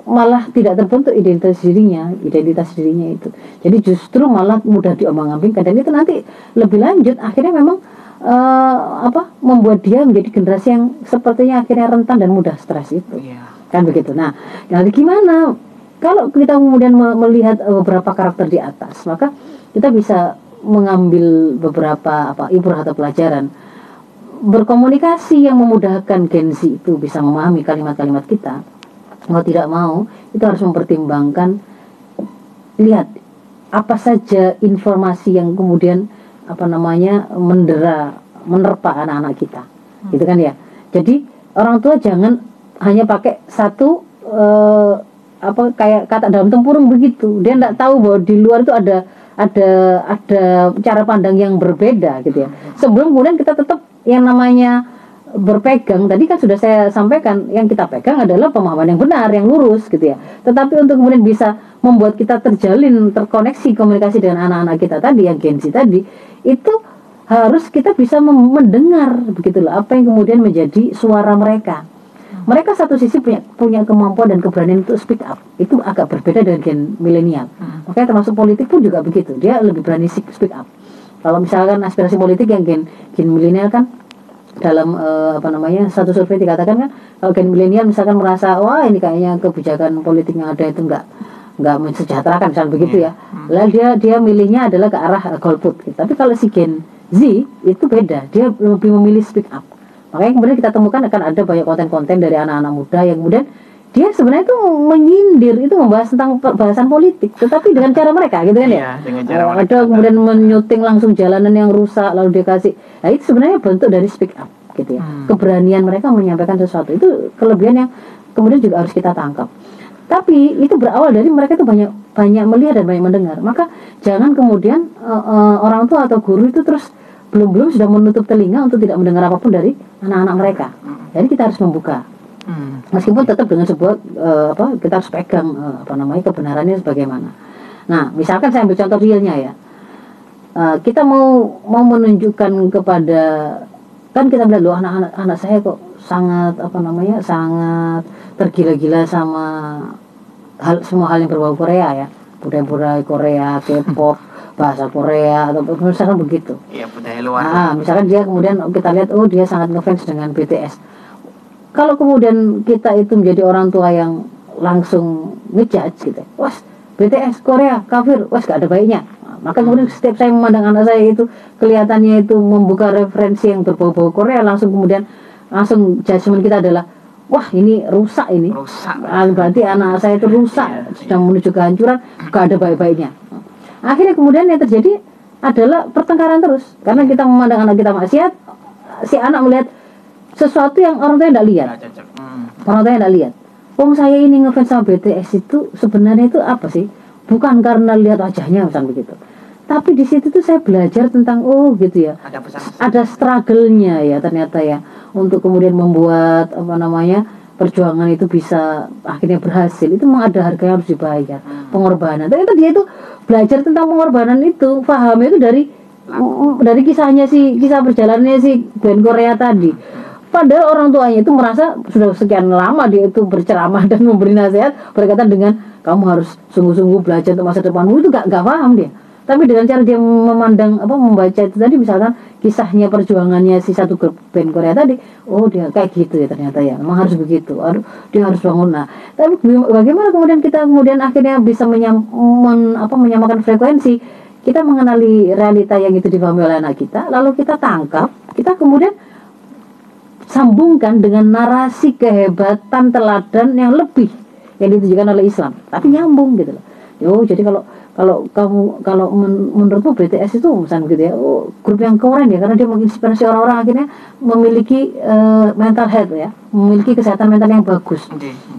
malah 0.08 0.48
tidak 0.48 0.80
terbentuk 0.80 1.12
identitas 1.12 1.60
dirinya, 1.60 2.08
identitas 2.24 2.72
dirinya 2.72 3.12
itu. 3.12 3.28
Jadi 3.60 3.76
justru 3.84 4.24
malah 4.24 4.56
mudah 4.64 4.96
diomong-ambingkan 4.96 5.60
dan 5.60 5.76
itu 5.76 5.90
nanti 5.92 6.24
lebih 6.56 6.80
lanjut 6.80 7.20
akhirnya 7.20 7.52
memang 7.52 7.76
eh, 8.24 8.78
apa 9.04 9.28
membuat 9.44 9.84
dia 9.84 10.02
menjadi 10.08 10.28
generasi 10.32 10.68
yang 10.72 10.84
sepertinya 11.04 11.60
akhirnya 11.60 11.86
rentan 11.92 12.16
dan 12.18 12.32
mudah 12.32 12.56
stres 12.56 12.88
itu 12.90 13.14
Iya. 13.20 13.44
kan 13.68 13.84
begitu. 13.84 14.16
Nah, 14.16 14.32
jadi 14.66 14.88
gimana 14.88 15.52
kalau 16.00 16.32
kita 16.32 16.56
kemudian 16.56 16.96
me- 16.96 17.14
melihat 17.28 17.60
eh, 17.60 17.74
beberapa 17.74 18.10
karakter 18.16 18.48
di 18.48 18.58
atas, 18.58 19.04
maka 19.04 19.28
kita 19.76 19.92
bisa 19.92 20.34
mengambil 20.64 21.54
beberapa 21.54 22.34
apa 22.34 22.50
ibrah 22.50 22.82
atau 22.82 22.96
pelajaran 22.96 23.46
berkomunikasi 24.38 25.50
yang 25.50 25.58
memudahkan 25.58 26.30
Gen 26.30 26.54
Z 26.54 26.78
itu 26.80 26.94
bisa 26.96 27.18
memahami 27.18 27.66
kalimat-kalimat 27.66 28.22
kita. 28.26 28.62
Mau 29.26 29.42
tidak 29.42 29.66
mau, 29.66 30.06
itu 30.30 30.42
harus 30.46 30.62
mempertimbangkan. 30.62 31.58
Lihat 32.78 33.06
apa 33.68 33.96
saja 33.98 34.54
informasi 34.62 35.36
yang 35.36 35.52
kemudian 35.58 36.08
apa 36.48 36.64
namanya 36.64 37.28
mendera 37.36 38.16
menerpa 38.48 39.04
anak-anak 39.04 39.34
kita. 39.36 39.62
Gitu 40.14 40.24
kan 40.24 40.38
ya? 40.40 40.52
Jadi 40.94 41.26
orang 41.58 41.82
tua 41.82 42.00
jangan 42.00 42.40
hanya 42.80 43.04
pakai 43.04 43.42
satu 43.50 44.06
eh, 44.24 44.94
apa 45.38 45.70
kayak 45.76 46.08
kata 46.08 46.32
dalam 46.32 46.48
tempurung 46.48 46.88
begitu. 46.88 47.44
Dia 47.44 47.54
tidak 47.58 47.76
tahu 47.76 47.94
bahwa 48.00 48.18
di 48.24 48.34
luar 48.40 48.64
itu 48.64 48.72
ada 48.72 49.04
ada 49.38 49.70
ada 50.18 50.42
cara 50.82 51.02
pandang 51.06 51.38
yang 51.38 51.60
berbeda 51.60 52.26
gitu 52.26 52.46
ya. 52.46 52.48
Sebelum 52.80 53.14
kemudian 53.14 53.38
kita 53.38 53.54
tetap 53.54 53.84
yang 54.02 54.26
namanya 54.26 54.97
berpegang 55.36 56.08
tadi 56.08 56.24
kan 56.24 56.40
sudah 56.40 56.56
saya 56.56 56.80
sampaikan 56.88 57.52
yang 57.52 57.68
kita 57.68 57.84
pegang 57.84 58.24
adalah 58.24 58.48
pemahaman 58.48 58.96
yang 58.96 59.00
benar 59.00 59.28
yang 59.28 59.44
lurus 59.44 59.84
gitu 59.88 60.14
ya. 60.14 60.16
Tetapi 60.46 60.80
untuk 60.80 60.96
kemudian 60.96 61.20
bisa 61.20 61.58
membuat 61.84 62.16
kita 62.16 62.40
terjalin 62.40 63.12
terkoneksi 63.12 63.76
komunikasi 63.76 64.24
dengan 64.24 64.48
anak-anak 64.48 64.76
kita 64.80 64.96
tadi 64.98 65.28
yang 65.28 65.36
Gen 65.36 65.60
Z 65.60 65.70
tadi 65.74 66.00
itu 66.46 66.72
harus 67.28 67.68
kita 67.68 67.92
bisa 67.92 68.24
mendengar 68.24 69.20
begitu 69.36 69.60
loh 69.60 69.84
apa 69.84 70.00
yang 70.00 70.08
kemudian 70.08 70.40
menjadi 70.40 70.96
suara 70.96 71.36
mereka. 71.36 71.84
Mereka 72.48 72.72
satu 72.72 72.96
sisi 72.96 73.20
punya 73.20 73.44
punya 73.44 73.84
kemampuan 73.84 74.32
dan 74.32 74.40
keberanian 74.40 74.80
untuk 74.80 74.96
speak 74.96 75.20
up. 75.20 75.36
Itu 75.60 75.84
agak 75.84 76.08
berbeda 76.08 76.40
dengan 76.40 76.64
gen 76.64 76.96
milenial. 76.96 77.52
Makanya 77.84 78.16
termasuk 78.16 78.32
politik 78.32 78.72
pun 78.72 78.80
juga 78.80 79.04
begitu. 79.04 79.36
Dia 79.36 79.60
lebih 79.60 79.84
berani 79.84 80.08
speak 80.08 80.56
up. 80.56 80.64
Kalau 81.20 81.44
misalkan 81.44 81.84
aspirasi 81.84 82.16
politik 82.16 82.48
yang 82.48 82.64
gen 82.64 82.88
gen 83.12 83.28
milenial 83.28 83.68
kan 83.68 83.84
dalam 84.58 84.94
eh, 84.98 85.32
apa 85.38 85.48
namanya 85.48 85.86
satu 85.88 86.10
survei 86.10 86.38
dikatakan 86.38 86.76
kan 86.76 86.90
kalau 87.22 87.32
gen 87.32 87.48
milenial 87.48 87.86
misalkan 87.86 88.18
merasa 88.18 88.58
wah 88.58 88.84
ini 88.84 88.98
kayaknya 88.98 89.38
kebijakan 89.38 90.02
politik 90.02 90.34
yang 90.34 90.52
ada 90.52 90.64
itu 90.66 90.82
enggak 90.84 91.04
enggak 91.58 91.76
mensejahterakan 91.82 92.48
misalnya 92.54 92.70
begitu 92.70 92.96
ya. 93.02 93.12
Lalu 93.50 93.68
dia 93.74 93.86
dia 93.98 94.16
milihnya 94.22 94.60
adalah 94.70 94.88
ke 94.90 94.98
arah 94.98 95.22
golput. 95.42 95.74
Gitu. 95.82 95.96
tapi 95.96 96.12
kalau 96.14 96.34
si 96.38 96.46
gen 96.50 96.82
Z 97.10 97.22
itu 97.66 97.84
beda 97.88 98.30
dia 98.30 98.50
lebih 98.50 98.90
memilih 98.94 99.24
speak 99.24 99.48
up. 99.50 99.64
Makanya 100.12 100.32
kemudian 100.36 100.56
kita 100.56 100.70
temukan 100.72 101.00
akan 101.04 101.20
ada 101.34 101.40
banyak 101.44 101.66
konten-konten 101.68 102.16
dari 102.16 102.36
anak-anak 102.36 102.72
muda 102.72 103.00
yang 103.04 103.18
kemudian 103.20 103.44
dia 103.88 104.12
sebenarnya 104.12 104.44
itu 104.44 104.58
menyindir 104.84 105.56
itu 105.64 105.74
membahas 105.74 106.12
tentang 106.12 106.36
bahasan 106.38 106.92
politik 106.92 107.32
tetapi 107.40 107.72
dengan 107.72 107.96
cara 107.96 108.12
mereka 108.12 108.44
gitu 108.44 108.58
kan 108.60 108.68
ya? 108.68 108.76
Iya, 108.78 108.92
dengan 109.00 109.24
cara 109.24 109.42
mereka. 109.48 109.64
ada 109.64 109.76
kemudian 109.88 110.16
menyuting 110.16 110.82
langsung 110.84 111.10
jalanan 111.16 111.54
yang 111.56 111.70
rusak 111.72 112.12
lalu 112.12 112.40
dia 112.40 112.44
kasih. 112.44 112.76
Nah 112.76 113.08
itu 113.08 113.22
sebenarnya 113.32 113.58
bentuk 113.58 113.88
dari 113.88 114.08
speak 114.10 114.36
up 114.36 114.50
gitu 114.76 115.00
ya. 115.00 115.02
Hmm. 115.02 115.26
keberanian 115.26 115.82
mereka 115.82 116.12
menyampaikan 116.12 116.54
sesuatu 116.60 116.94
itu 116.94 117.34
kelebihan 117.40 117.86
yang 117.86 117.88
kemudian 118.36 118.60
juga 118.60 118.84
harus 118.84 118.92
kita 118.92 119.16
tangkap. 119.16 119.48
Tapi 120.08 120.56
itu 120.60 120.74
berawal 120.80 121.12
dari 121.12 121.28
mereka 121.28 121.56
itu 121.56 121.64
banyak 121.64 121.90
banyak 122.12 122.44
melihat 122.48 122.80
dan 122.80 122.84
banyak 122.88 123.04
mendengar. 123.04 123.36
Maka 123.40 123.72
jangan 124.04 124.36
kemudian 124.36 124.88
eh, 125.00 125.12
eh, 125.12 125.56
orang 125.64 125.88
tua 125.88 126.04
atau 126.04 126.20
guru 126.20 126.48
itu 126.48 126.60
terus 126.60 126.92
belum 127.28 127.48
belum 127.52 127.68
sudah 127.72 127.88
menutup 127.88 128.24
telinga 128.24 128.68
untuk 128.68 128.80
tidak 128.80 128.96
mendengar 129.00 129.28
apa 129.28 129.36
pun 129.36 129.52
dari 129.52 129.72
anak-anak 130.00 130.34
mereka. 130.36 130.66
Jadi 131.12 131.26
kita 131.28 131.48
harus 131.48 131.58
membuka 131.60 132.04
Hmm. 132.48 132.80
meskipun 132.96 133.28
tetap 133.28 133.44
dengan 133.44 133.68
sebuah 133.68 133.94
eh, 134.16 134.48
apa 134.56 134.80
kita 134.80 134.94
harus 135.04 135.10
pegang 135.12 135.48
eh, 135.52 135.76
apa 135.84 135.94
namanya 136.00 136.22
kebenarannya 136.32 136.80
sebagaimana. 136.80 137.28
Nah, 137.88 138.08
misalkan 138.16 138.48
saya 138.48 138.64
ambil 138.64 138.76
contoh 138.76 139.00
realnya 139.00 139.34
ya, 139.36 139.52
Eh, 140.58 140.76
kita 140.82 141.06
mau 141.06 141.46
mau 141.70 141.86
menunjukkan 141.86 142.50
kepada 142.74 143.22
kan 144.10 144.26
kita 144.26 144.42
melihat 144.42 144.62
loh 144.66 144.74
anak-anak 144.74 145.12
anak 145.14 145.38
saya 145.38 145.62
kok 145.62 145.78
sangat 146.02 146.58
apa 146.58 146.78
namanya 146.82 147.22
sangat 147.22 148.02
tergila-gila 148.34 149.06
sama 149.06 149.46
hal 150.58 150.82
semua 150.82 151.14
hal 151.14 151.22
yang 151.22 151.30
berbau 151.30 151.54
Korea 151.54 151.94
ya 151.94 152.06
budaya-budaya 152.42 153.02
Korea, 153.06 153.48
K-pop, 153.62 154.18
bahasa 154.58 154.90
Korea 154.90 155.54
atau 155.54 155.62
misalkan 155.62 156.18
begitu. 156.18 156.58
Iya, 156.74 156.90
budaya 156.90 157.20
luar. 157.22 157.42
Ah, 157.46 157.72
misalkan 157.78 158.10
dia 158.10 158.26
kemudian 158.26 158.58
kita 158.74 158.90
lihat 158.94 159.14
oh 159.14 159.30
dia 159.30 159.46
sangat 159.46 159.70
ngefans 159.70 160.10
dengan 160.10 160.34
BTS. 160.34 160.74
Kalau 161.72 161.94
kemudian 161.94 162.64
kita 162.64 162.96
itu 162.96 163.12
menjadi 163.14 163.44
orang 163.44 163.68
tua 163.68 163.92
yang 163.92 164.24
langsung 164.58 165.38
ngejudge 165.52 166.10
gitu, 166.10 166.22
wah 166.34 166.52
BTS 166.98 167.46
Korea 167.46 167.86
kafir, 167.86 168.26
wah 168.26 168.42
gak 168.42 168.58
ada 168.58 168.66
baiknya. 168.66 169.06
Nah, 169.22 169.38
maka 169.38 169.62
kemudian 169.62 169.86
setiap 169.86 170.18
saya 170.18 170.34
memandang 170.34 170.74
anak 170.74 170.90
saya 170.90 170.98
itu 170.98 171.30
kelihatannya 171.62 172.26
itu 172.26 172.34
membuka 172.34 172.90
referensi 172.90 173.54
yang 173.54 173.62
berbau-bau 173.62 174.10
Korea, 174.10 174.42
langsung 174.42 174.74
kemudian 174.74 175.06
langsung 175.48 176.02
judgement 176.02 176.42
kita 176.42 176.58
adalah 176.58 176.90
wah 177.30 177.46
ini 177.54 177.86
rusak 177.86 178.26
ini. 178.34 178.50
Rusak. 178.50 178.98
Ah, 179.06 179.28
berarti 179.30 179.62
anak 179.62 180.02
saya 180.02 180.18
itu 180.18 180.26
rusak, 180.26 180.66
Iya, 180.66 180.82
sedang 180.98 181.22
menuju 181.28 181.54
kehancuran, 181.54 182.02
gak 182.34 182.42
ada 182.50 182.56
baik-baiknya. 182.58 183.14
Akhirnya 183.84 184.18
kemudian 184.18 184.50
yang 184.50 184.58
terjadi 184.58 184.98
adalah 185.38 185.86
pertengkaran 185.86 186.42
terus, 186.42 186.66
karena 186.82 187.06
kita 187.06 187.22
memandang 187.22 187.62
anak 187.62 187.78
kita 187.78 187.94
maksiat, 187.94 188.32
si 189.06 189.14
anak 189.14 189.38
melihat 189.46 189.66
sesuatu 190.38 190.78
yang 190.78 191.02
orang 191.02 191.18
tua 191.18 191.28
tidak 191.34 191.46
lihat. 191.50 191.68
Hmm. 192.14 192.54
orang 192.62 192.82
tua 192.86 192.94
tidak 192.94 193.12
lihat. 193.12 193.32
Wong 193.74 193.94
saya 193.94 194.18
ini 194.18 194.42
ngefans 194.46 194.70
sama 194.70 194.82
BTS 194.86 195.28
itu 195.38 195.70
sebenarnya 195.74 196.30
itu 196.30 196.38
apa 196.38 196.66
sih? 196.70 196.86
Bukan 197.26 197.60
karena 197.60 197.98
lihat 197.98 198.22
wajahnya 198.22 198.70
misalnya 198.70 198.88
begitu. 198.90 199.14
Tapi 199.68 199.92
di 199.92 200.04
situ 200.08 200.32
tuh 200.32 200.40
saya 200.40 200.64
belajar 200.64 201.12
tentang 201.12 201.44
oh 201.44 201.76
gitu 201.76 202.08
ya 202.08 202.16
Ada 202.24 202.40
pesan. 202.40 202.60
ada 202.80 203.02
struggle-nya 203.04 204.00
ya 204.00 204.16
ternyata 204.16 204.64
ya 204.64 204.80
untuk 205.12 205.44
kemudian 205.44 205.76
membuat 205.76 206.56
apa 206.56 206.74
namanya 206.80 207.28
perjuangan 207.60 208.08
itu 208.08 208.24
bisa 208.24 208.88
akhirnya 209.04 209.36
berhasil 209.36 209.84
itu 209.92 210.08
memang 210.08 210.32
ada 210.32 210.40
harga 210.46 210.62
yang 210.64 210.74
harus 210.80 210.88
dibayar 210.88 211.40
pengorbanan 211.68 212.32
ternyata 212.32 212.56
dia 212.56 212.72
itu 212.72 212.80
belajar 213.28 213.60
tentang 213.60 213.92
pengorbanan 213.92 214.40
itu 214.40 214.80
pahamnya 214.88 215.36
itu 215.36 215.38
dari 215.42 215.62
dari 216.64 216.80
kisahnya 216.80 217.28
si 217.28 217.60
kisah 217.60 217.84
perjalanannya 217.84 218.40
si 218.40 218.64
band 218.72 219.04
Korea 219.04 219.36
tadi 219.36 219.68
padahal 220.28 220.64
orang 220.76 220.88
tuanya 220.92 221.18
itu 221.20 221.30
merasa 221.32 221.76
sudah 221.88 222.12
sekian 222.14 222.48
lama 222.48 222.84
dia 222.86 223.08
itu 223.08 223.24
berceramah 223.24 223.84
dan 223.90 224.04
memberi 224.04 224.32
nasihat 224.36 224.76
berkaitan 224.92 225.28
dengan 225.28 225.52
kamu 225.82 226.02
harus 226.04 226.28
sungguh-sungguh 226.52 227.00
belajar 227.00 227.32
untuk 227.32 227.46
masa 227.48 227.60
depanmu 227.64 228.02
itu 228.04 228.08
gak, 228.12 228.28
gak 228.28 228.44
paham 228.44 228.76
dia. 228.76 228.90
Tapi 229.28 229.44
dengan 229.44 229.68
cara 229.68 229.84
dia 229.84 230.00
memandang 230.00 230.80
apa 230.80 230.94
membaca 230.96 231.40
itu 231.44 231.52
tadi 231.52 231.76
misalkan 231.76 232.16
kisahnya 232.40 232.88
perjuangannya 232.88 233.60
si 233.60 233.76
satu 233.76 234.00
grup 234.00 234.16
band 234.32 234.56
Korea 234.56 234.72
tadi 234.72 234.96
oh 235.28 235.44
dia 235.52 235.68
kayak 235.68 235.92
gitu 235.92 236.24
ya 236.24 236.26
ternyata 236.32 236.64
ya 236.64 236.80
memang 236.80 237.04
harus 237.04 237.12
begitu 237.12 237.60
aduh 237.60 237.84
dia 238.08 238.24
harus 238.24 238.40
bangun. 238.40 238.72
Nah 238.72 238.88
tapi 239.12 239.36
bagaimana 239.68 240.08
kemudian 240.16 240.40
kita 240.40 240.64
kemudian 240.64 240.96
akhirnya 241.04 241.44
bisa 241.44 241.68
menyam, 241.68 242.08
men- 242.16 242.80
apa, 242.80 242.96
menyamakan 242.96 243.44
frekuensi? 243.44 244.00
Kita 244.40 244.64
mengenali 244.64 245.28
realita 245.36 245.76
yang 245.76 245.92
itu 245.92 246.08
dipahami 246.08 246.48
oleh 246.48 246.64
anak 246.64 246.80
kita 246.80 247.12
lalu 247.12 247.36
kita 247.36 247.60
tangkap 247.60 248.08
kita 248.32 248.56
kemudian 248.56 248.96
sambungkan 250.28 251.00
dengan 251.00 251.24
narasi 251.32 251.96
kehebatan 251.96 252.92
teladan 252.92 253.56
yang 253.56 253.72
lebih 253.74 254.12
yang 254.60 254.70
ditujukan 254.76 255.06
oleh 255.08 255.24
Islam. 255.26 255.56
Tapi 255.72 255.88
nyambung 255.88 256.36
gitu 256.36 256.52
loh. 256.54 256.64
Oh, 256.98 257.22
jadi 257.22 257.46
kalau 257.46 257.62
kalau 257.98 258.30
kamu 258.30 258.82
kalau 258.86 259.10
men- 259.10 259.50
menurutmu 259.54 259.90
BTS 259.94 260.38
itu 260.38 260.46
misalnya 260.54 260.86
gitu 260.86 261.02
ya 261.02 261.14
oh, 261.18 261.50
grup 261.66 261.82
yang 261.82 261.98
keren 261.98 262.30
ya 262.30 262.38
karena 262.38 262.54
dia 262.54 262.70
menginspirasi 262.70 263.26
orang-orang 263.26 263.58
akhirnya 263.58 263.86
memiliki 264.22 264.94
eh, 264.94 265.48
mental 265.58 265.90
health 265.90 266.14
ya 266.14 266.30
memiliki 266.54 266.94
kesehatan 266.94 267.26
mental 267.26 267.50
yang 267.50 267.66
bagus. 267.66 268.06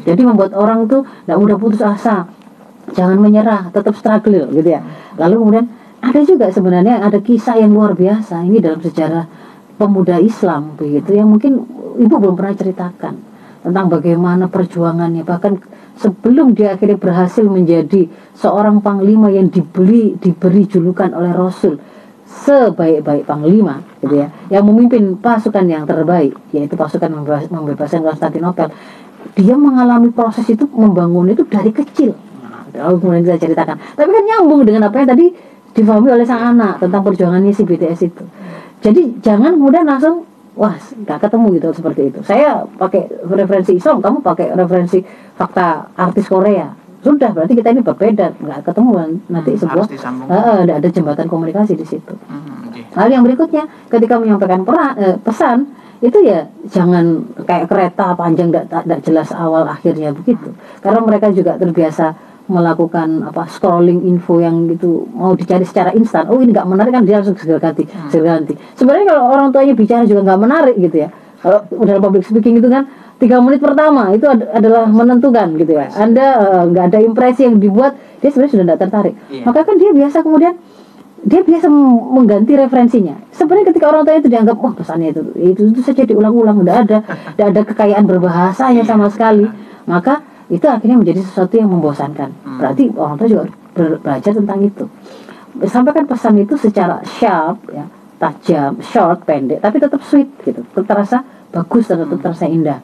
Jadi 0.04 0.22
membuat 0.28 0.52
orang 0.56 0.92
tuh 0.92 1.08
tidak 1.24 1.40
mudah 1.40 1.56
putus 1.56 1.80
asa 1.80 2.28
jangan 2.92 3.16
menyerah 3.16 3.72
tetap 3.72 3.96
struggle 3.96 4.52
gitu 4.52 4.70
ya. 4.76 4.84
Lalu 5.16 5.36
kemudian 5.40 5.66
ada 6.00 6.20
juga 6.24 6.52
sebenarnya 6.52 7.00
ada 7.00 7.20
kisah 7.24 7.60
yang 7.60 7.72
luar 7.72 7.96
biasa 7.96 8.44
ini 8.44 8.60
dalam 8.60 8.84
sejarah 8.84 9.24
pemuda 9.80 10.20
Islam 10.20 10.76
begitu 10.76 11.16
yang 11.16 11.32
mungkin 11.32 11.64
ibu 11.96 12.16
belum 12.20 12.36
pernah 12.36 12.56
ceritakan 12.60 13.16
tentang 13.64 13.86
bagaimana 13.88 14.52
perjuangannya. 14.52 15.24
Bahkan 15.24 15.54
sebelum 15.96 16.52
dia 16.52 16.76
akhirnya 16.76 17.00
berhasil 17.00 17.48
menjadi 17.48 18.12
seorang 18.36 18.84
panglima 18.84 19.32
yang 19.32 19.48
dibeli 19.48 20.20
diberi 20.20 20.68
julukan 20.68 21.16
oleh 21.16 21.32
Rasul 21.32 21.80
sebaik-baik 22.30 23.26
panglima 23.26 23.82
gitu 24.06 24.22
ya 24.22 24.30
yang 24.54 24.62
memimpin 24.62 25.18
pasukan 25.18 25.66
yang 25.66 25.90
terbaik 25.90 26.38
yaitu 26.54 26.78
pasukan 26.78 27.10
membebas- 27.10 27.50
membebaskan 27.50 28.06
Konstantinopel. 28.06 28.70
Dia 29.36 29.56
mengalami 29.56 30.12
proses 30.12 30.46
itu 30.48 30.68
membangun 30.72 31.32
itu 31.32 31.44
dari 31.48 31.72
kecil. 31.72 32.16
Nah, 32.44 32.92
kemudian 32.96 33.24
kita 33.24 33.50
ceritakan. 33.50 33.76
Tapi 33.98 34.10
kan 34.10 34.24
nyambung 34.24 34.64
dengan 34.64 34.88
apa 34.88 34.96
yang 35.04 35.10
tadi 35.10 35.26
difahami 35.74 36.10
oleh 36.12 36.26
sang 36.26 36.56
anak 36.56 36.82
tentang 36.82 37.02
perjuangannya 37.06 37.54
si 37.54 37.64
BTS 37.66 38.00
itu 38.10 38.24
jadi 38.80 39.02
jangan 39.20 39.60
kemudian 39.60 39.84
langsung 39.84 40.24
wah 40.56 40.76
nggak 40.76 41.20
ketemu 41.24 41.46
gitu 41.60 41.70
seperti 41.76 42.02
itu. 42.12 42.20
Saya 42.24 42.64
pakai 42.64 43.08
referensi 43.28 43.76
Islam 43.76 44.00
kamu 44.00 44.24
pakai 44.24 44.56
referensi 44.56 45.00
fakta 45.36 45.92
artis 45.96 46.28
Korea. 46.28 46.72
Sudah 47.00 47.32
berarti 47.32 47.56
kita 47.56 47.72
ini 47.72 47.80
berbeda 47.80 48.36
nggak 48.40 48.60
ketemu 48.68 49.24
nanti 49.32 49.56
Hmm, 49.56 49.62
sebuah 49.64 49.86
eh, 50.28 50.60
ada, 50.68 50.88
jembatan 50.92 51.32
komunikasi 51.32 51.80
di 51.80 51.88
situ. 51.88 52.12
Hmm, 52.28 52.72
nggih. 52.72 52.92
Lalu 52.92 53.10
yang 53.16 53.24
berikutnya, 53.24 53.64
ketika 53.88 54.20
menyampaikan 54.20 54.68
pera- 54.68 54.96
eh, 55.00 55.16
pesan, 55.16 55.72
itu 56.00 56.20
ya 56.24 56.48
jangan 56.68 57.24
kayak 57.44 57.72
kereta 57.72 58.16
panjang 58.16 58.52
tidak 58.52 59.00
jelas 59.04 59.32
awal 59.32 59.64
akhirnya 59.68 60.12
begitu. 60.12 60.52
Karena 60.80 61.00
mereka 61.04 61.32
juga 61.32 61.56
terbiasa 61.56 62.16
melakukan 62.50 63.30
apa 63.30 63.46
scrolling 63.46 64.10
info 64.10 64.42
yang 64.42 64.66
gitu 64.66 65.06
mau 65.14 65.38
dicari 65.38 65.64
secara 65.64 65.94
instan. 65.94 66.26
Oh 66.34 66.42
ini 66.42 66.50
nggak 66.50 66.66
menarik 66.66 66.92
kan 66.92 67.06
dia 67.06 67.22
langsung 67.22 67.38
segera 67.38 67.62
ganti, 67.62 67.86
segera 68.10 68.42
ganti. 68.42 68.58
Sebenarnya 68.74 69.06
kalau 69.14 69.24
orang 69.30 69.48
tuanya 69.54 69.74
bicara 69.78 70.04
juga 70.10 70.26
nggak 70.26 70.40
menarik 70.42 70.76
gitu 70.82 70.98
ya. 71.06 71.10
Kalau 71.40 71.64
dalam 71.88 72.02
public 72.04 72.28
speaking 72.28 72.60
itu 72.60 72.68
kan 72.68 72.90
tiga 73.16 73.40
menit 73.40 73.64
pertama 73.64 74.12
itu 74.12 74.28
ad- 74.28 74.50
adalah 74.52 74.90
menentukan 74.90 75.56
gitu 75.56 75.72
ya. 75.78 75.88
Anda 75.96 76.26
eh, 76.36 76.64
nggak 76.74 76.86
ada 76.92 77.00
impresi 77.00 77.48
yang 77.48 77.62
dibuat, 77.62 77.96
dia 78.20 78.28
sebenarnya 78.34 78.52
sudah 78.58 78.66
tidak 78.68 78.80
tertarik. 78.84 79.14
Iya. 79.32 79.44
Maka 79.48 79.60
kan 79.64 79.76
dia 79.80 79.92
biasa 79.96 80.18
kemudian 80.26 80.54
dia 81.20 81.42
biasa 81.44 81.68
mengganti 82.16 82.56
referensinya. 82.56 83.16
Sebenarnya 83.36 83.72
ketika 83.72 83.86
orang 83.92 84.04
tuanya 84.08 84.20
itu 84.24 84.32
dianggap, 84.32 84.56
wah 84.60 84.74
pesannya 84.74 85.12
itu 85.14 85.22
itu, 85.38 85.62
itu 85.72 85.82
saja 85.84 86.04
diulang-ulang, 86.08 86.64
tidak 86.64 86.78
ada 86.88 86.98
tidak 87.36 87.48
ada 87.54 87.62
kekayaan 87.72 88.04
berbahasanya 88.10 88.84
sama 88.84 89.08
sekali. 89.12 89.46
Maka 89.88 90.24
itu 90.50 90.66
akhirnya 90.66 90.98
menjadi 90.98 91.22
sesuatu 91.22 91.54
yang 91.56 91.70
membosankan. 91.70 92.34
Berarti 92.58 92.90
orang 92.98 93.16
tua 93.22 93.28
juga 93.30 93.44
belajar 94.02 94.34
tentang 94.34 94.60
itu. 94.66 94.86
Sampaikan 95.70 96.06
pesan 96.10 96.42
itu 96.42 96.58
secara 96.58 97.02
sharp, 97.06 97.62
ya, 97.70 97.86
tajam, 98.18 98.82
short, 98.82 99.24
pendek, 99.30 99.62
tapi 99.62 99.78
tetap 99.78 100.02
sweet 100.02 100.30
gitu, 100.42 100.66
terasa 100.82 101.22
bagus 101.54 101.86
dan 101.86 102.06
tetap 102.06 102.20
terasa 102.22 102.46
indah. 102.50 102.82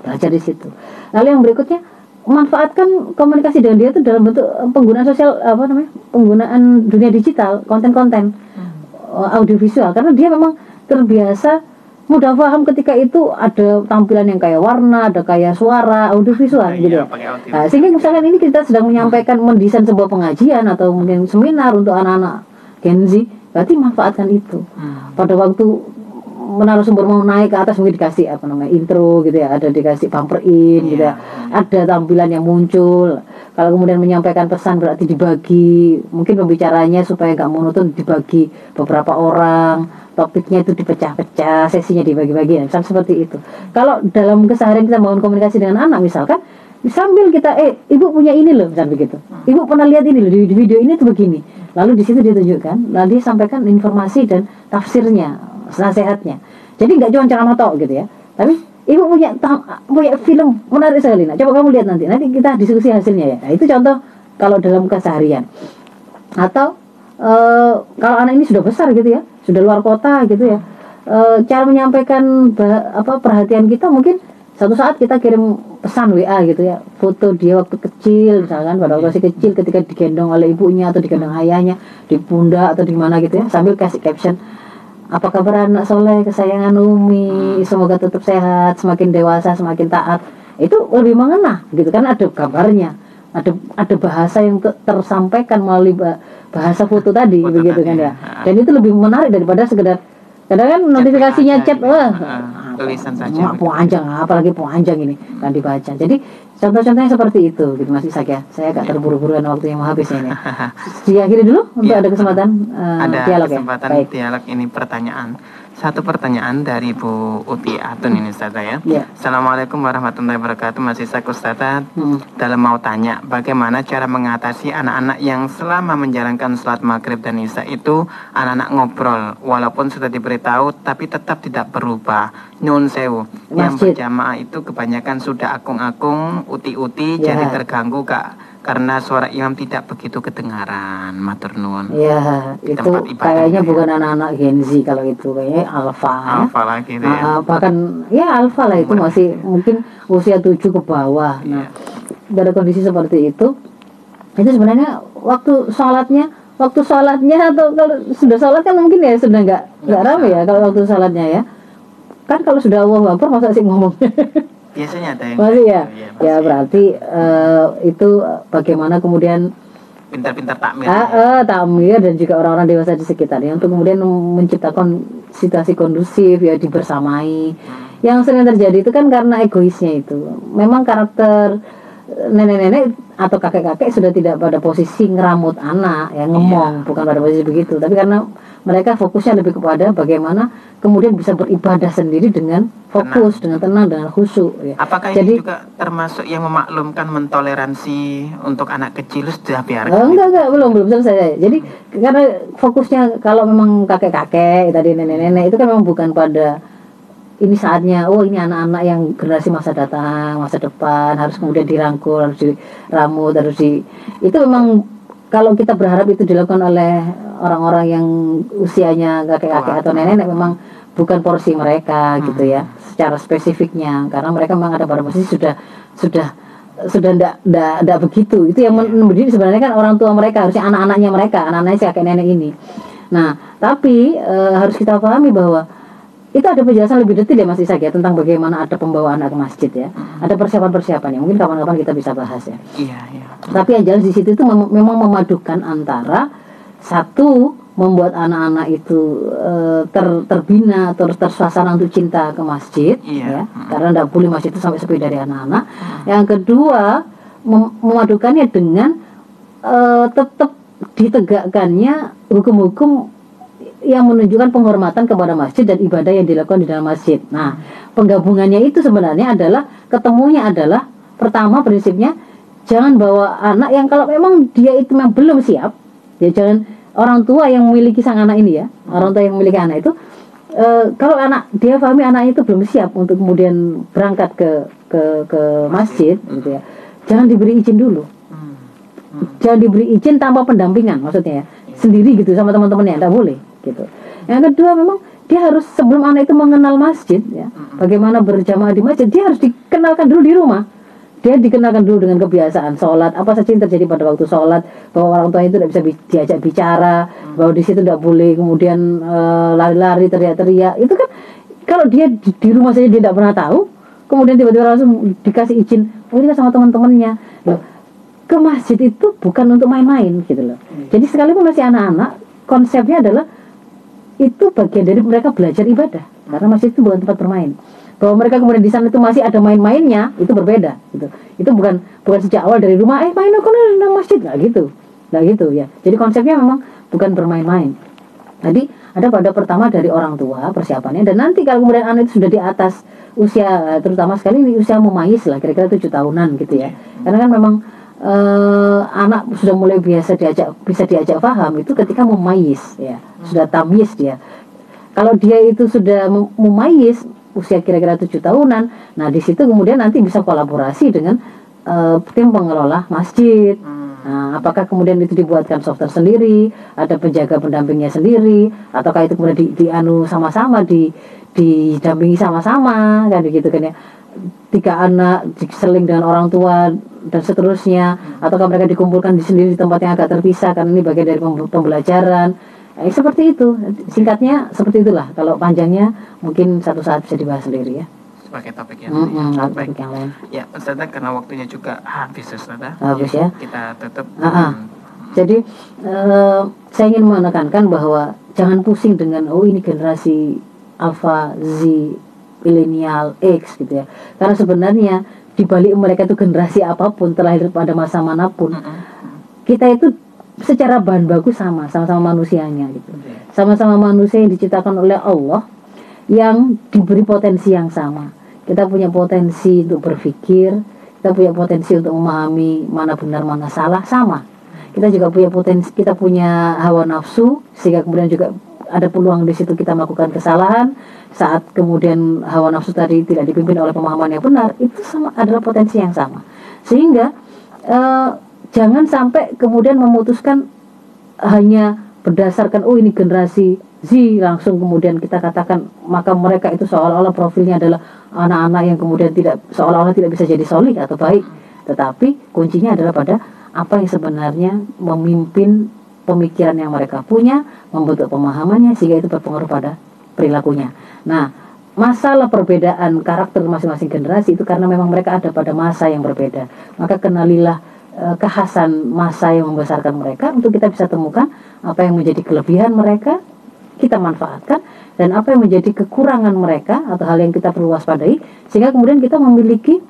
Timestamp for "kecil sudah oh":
198.98-199.66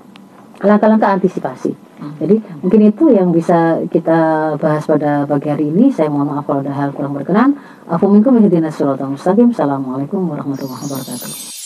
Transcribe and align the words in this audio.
langkah-langkah 0.58 1.14
antisipasi 1.14 1.85
jadi 1.96 2.36
mungkin 2.60 2.80
itu 2.92 3.04
yang 3.12 3.32
bisa 3.32 3.80
kita 3.88 4.52
bahas 4.60 4.84
pada 4.84 5.24
pagi 5.24 5.48
hari 5.48 5.72
ini. 5.72 5.88
Saya 5.88 6.12
mohon 6.12 6.28
maaf 6.32 6.44
kalau 6.44 6.60
ada 6.60 6.72
hal 6.72 6.92
kurang 6.92 7.16
berkenan. 7.16 7.56
Assalamualaikum 9.52 10.20
warahmatullahi 10.28 10.82
wabarakatuh. 10.84 11.56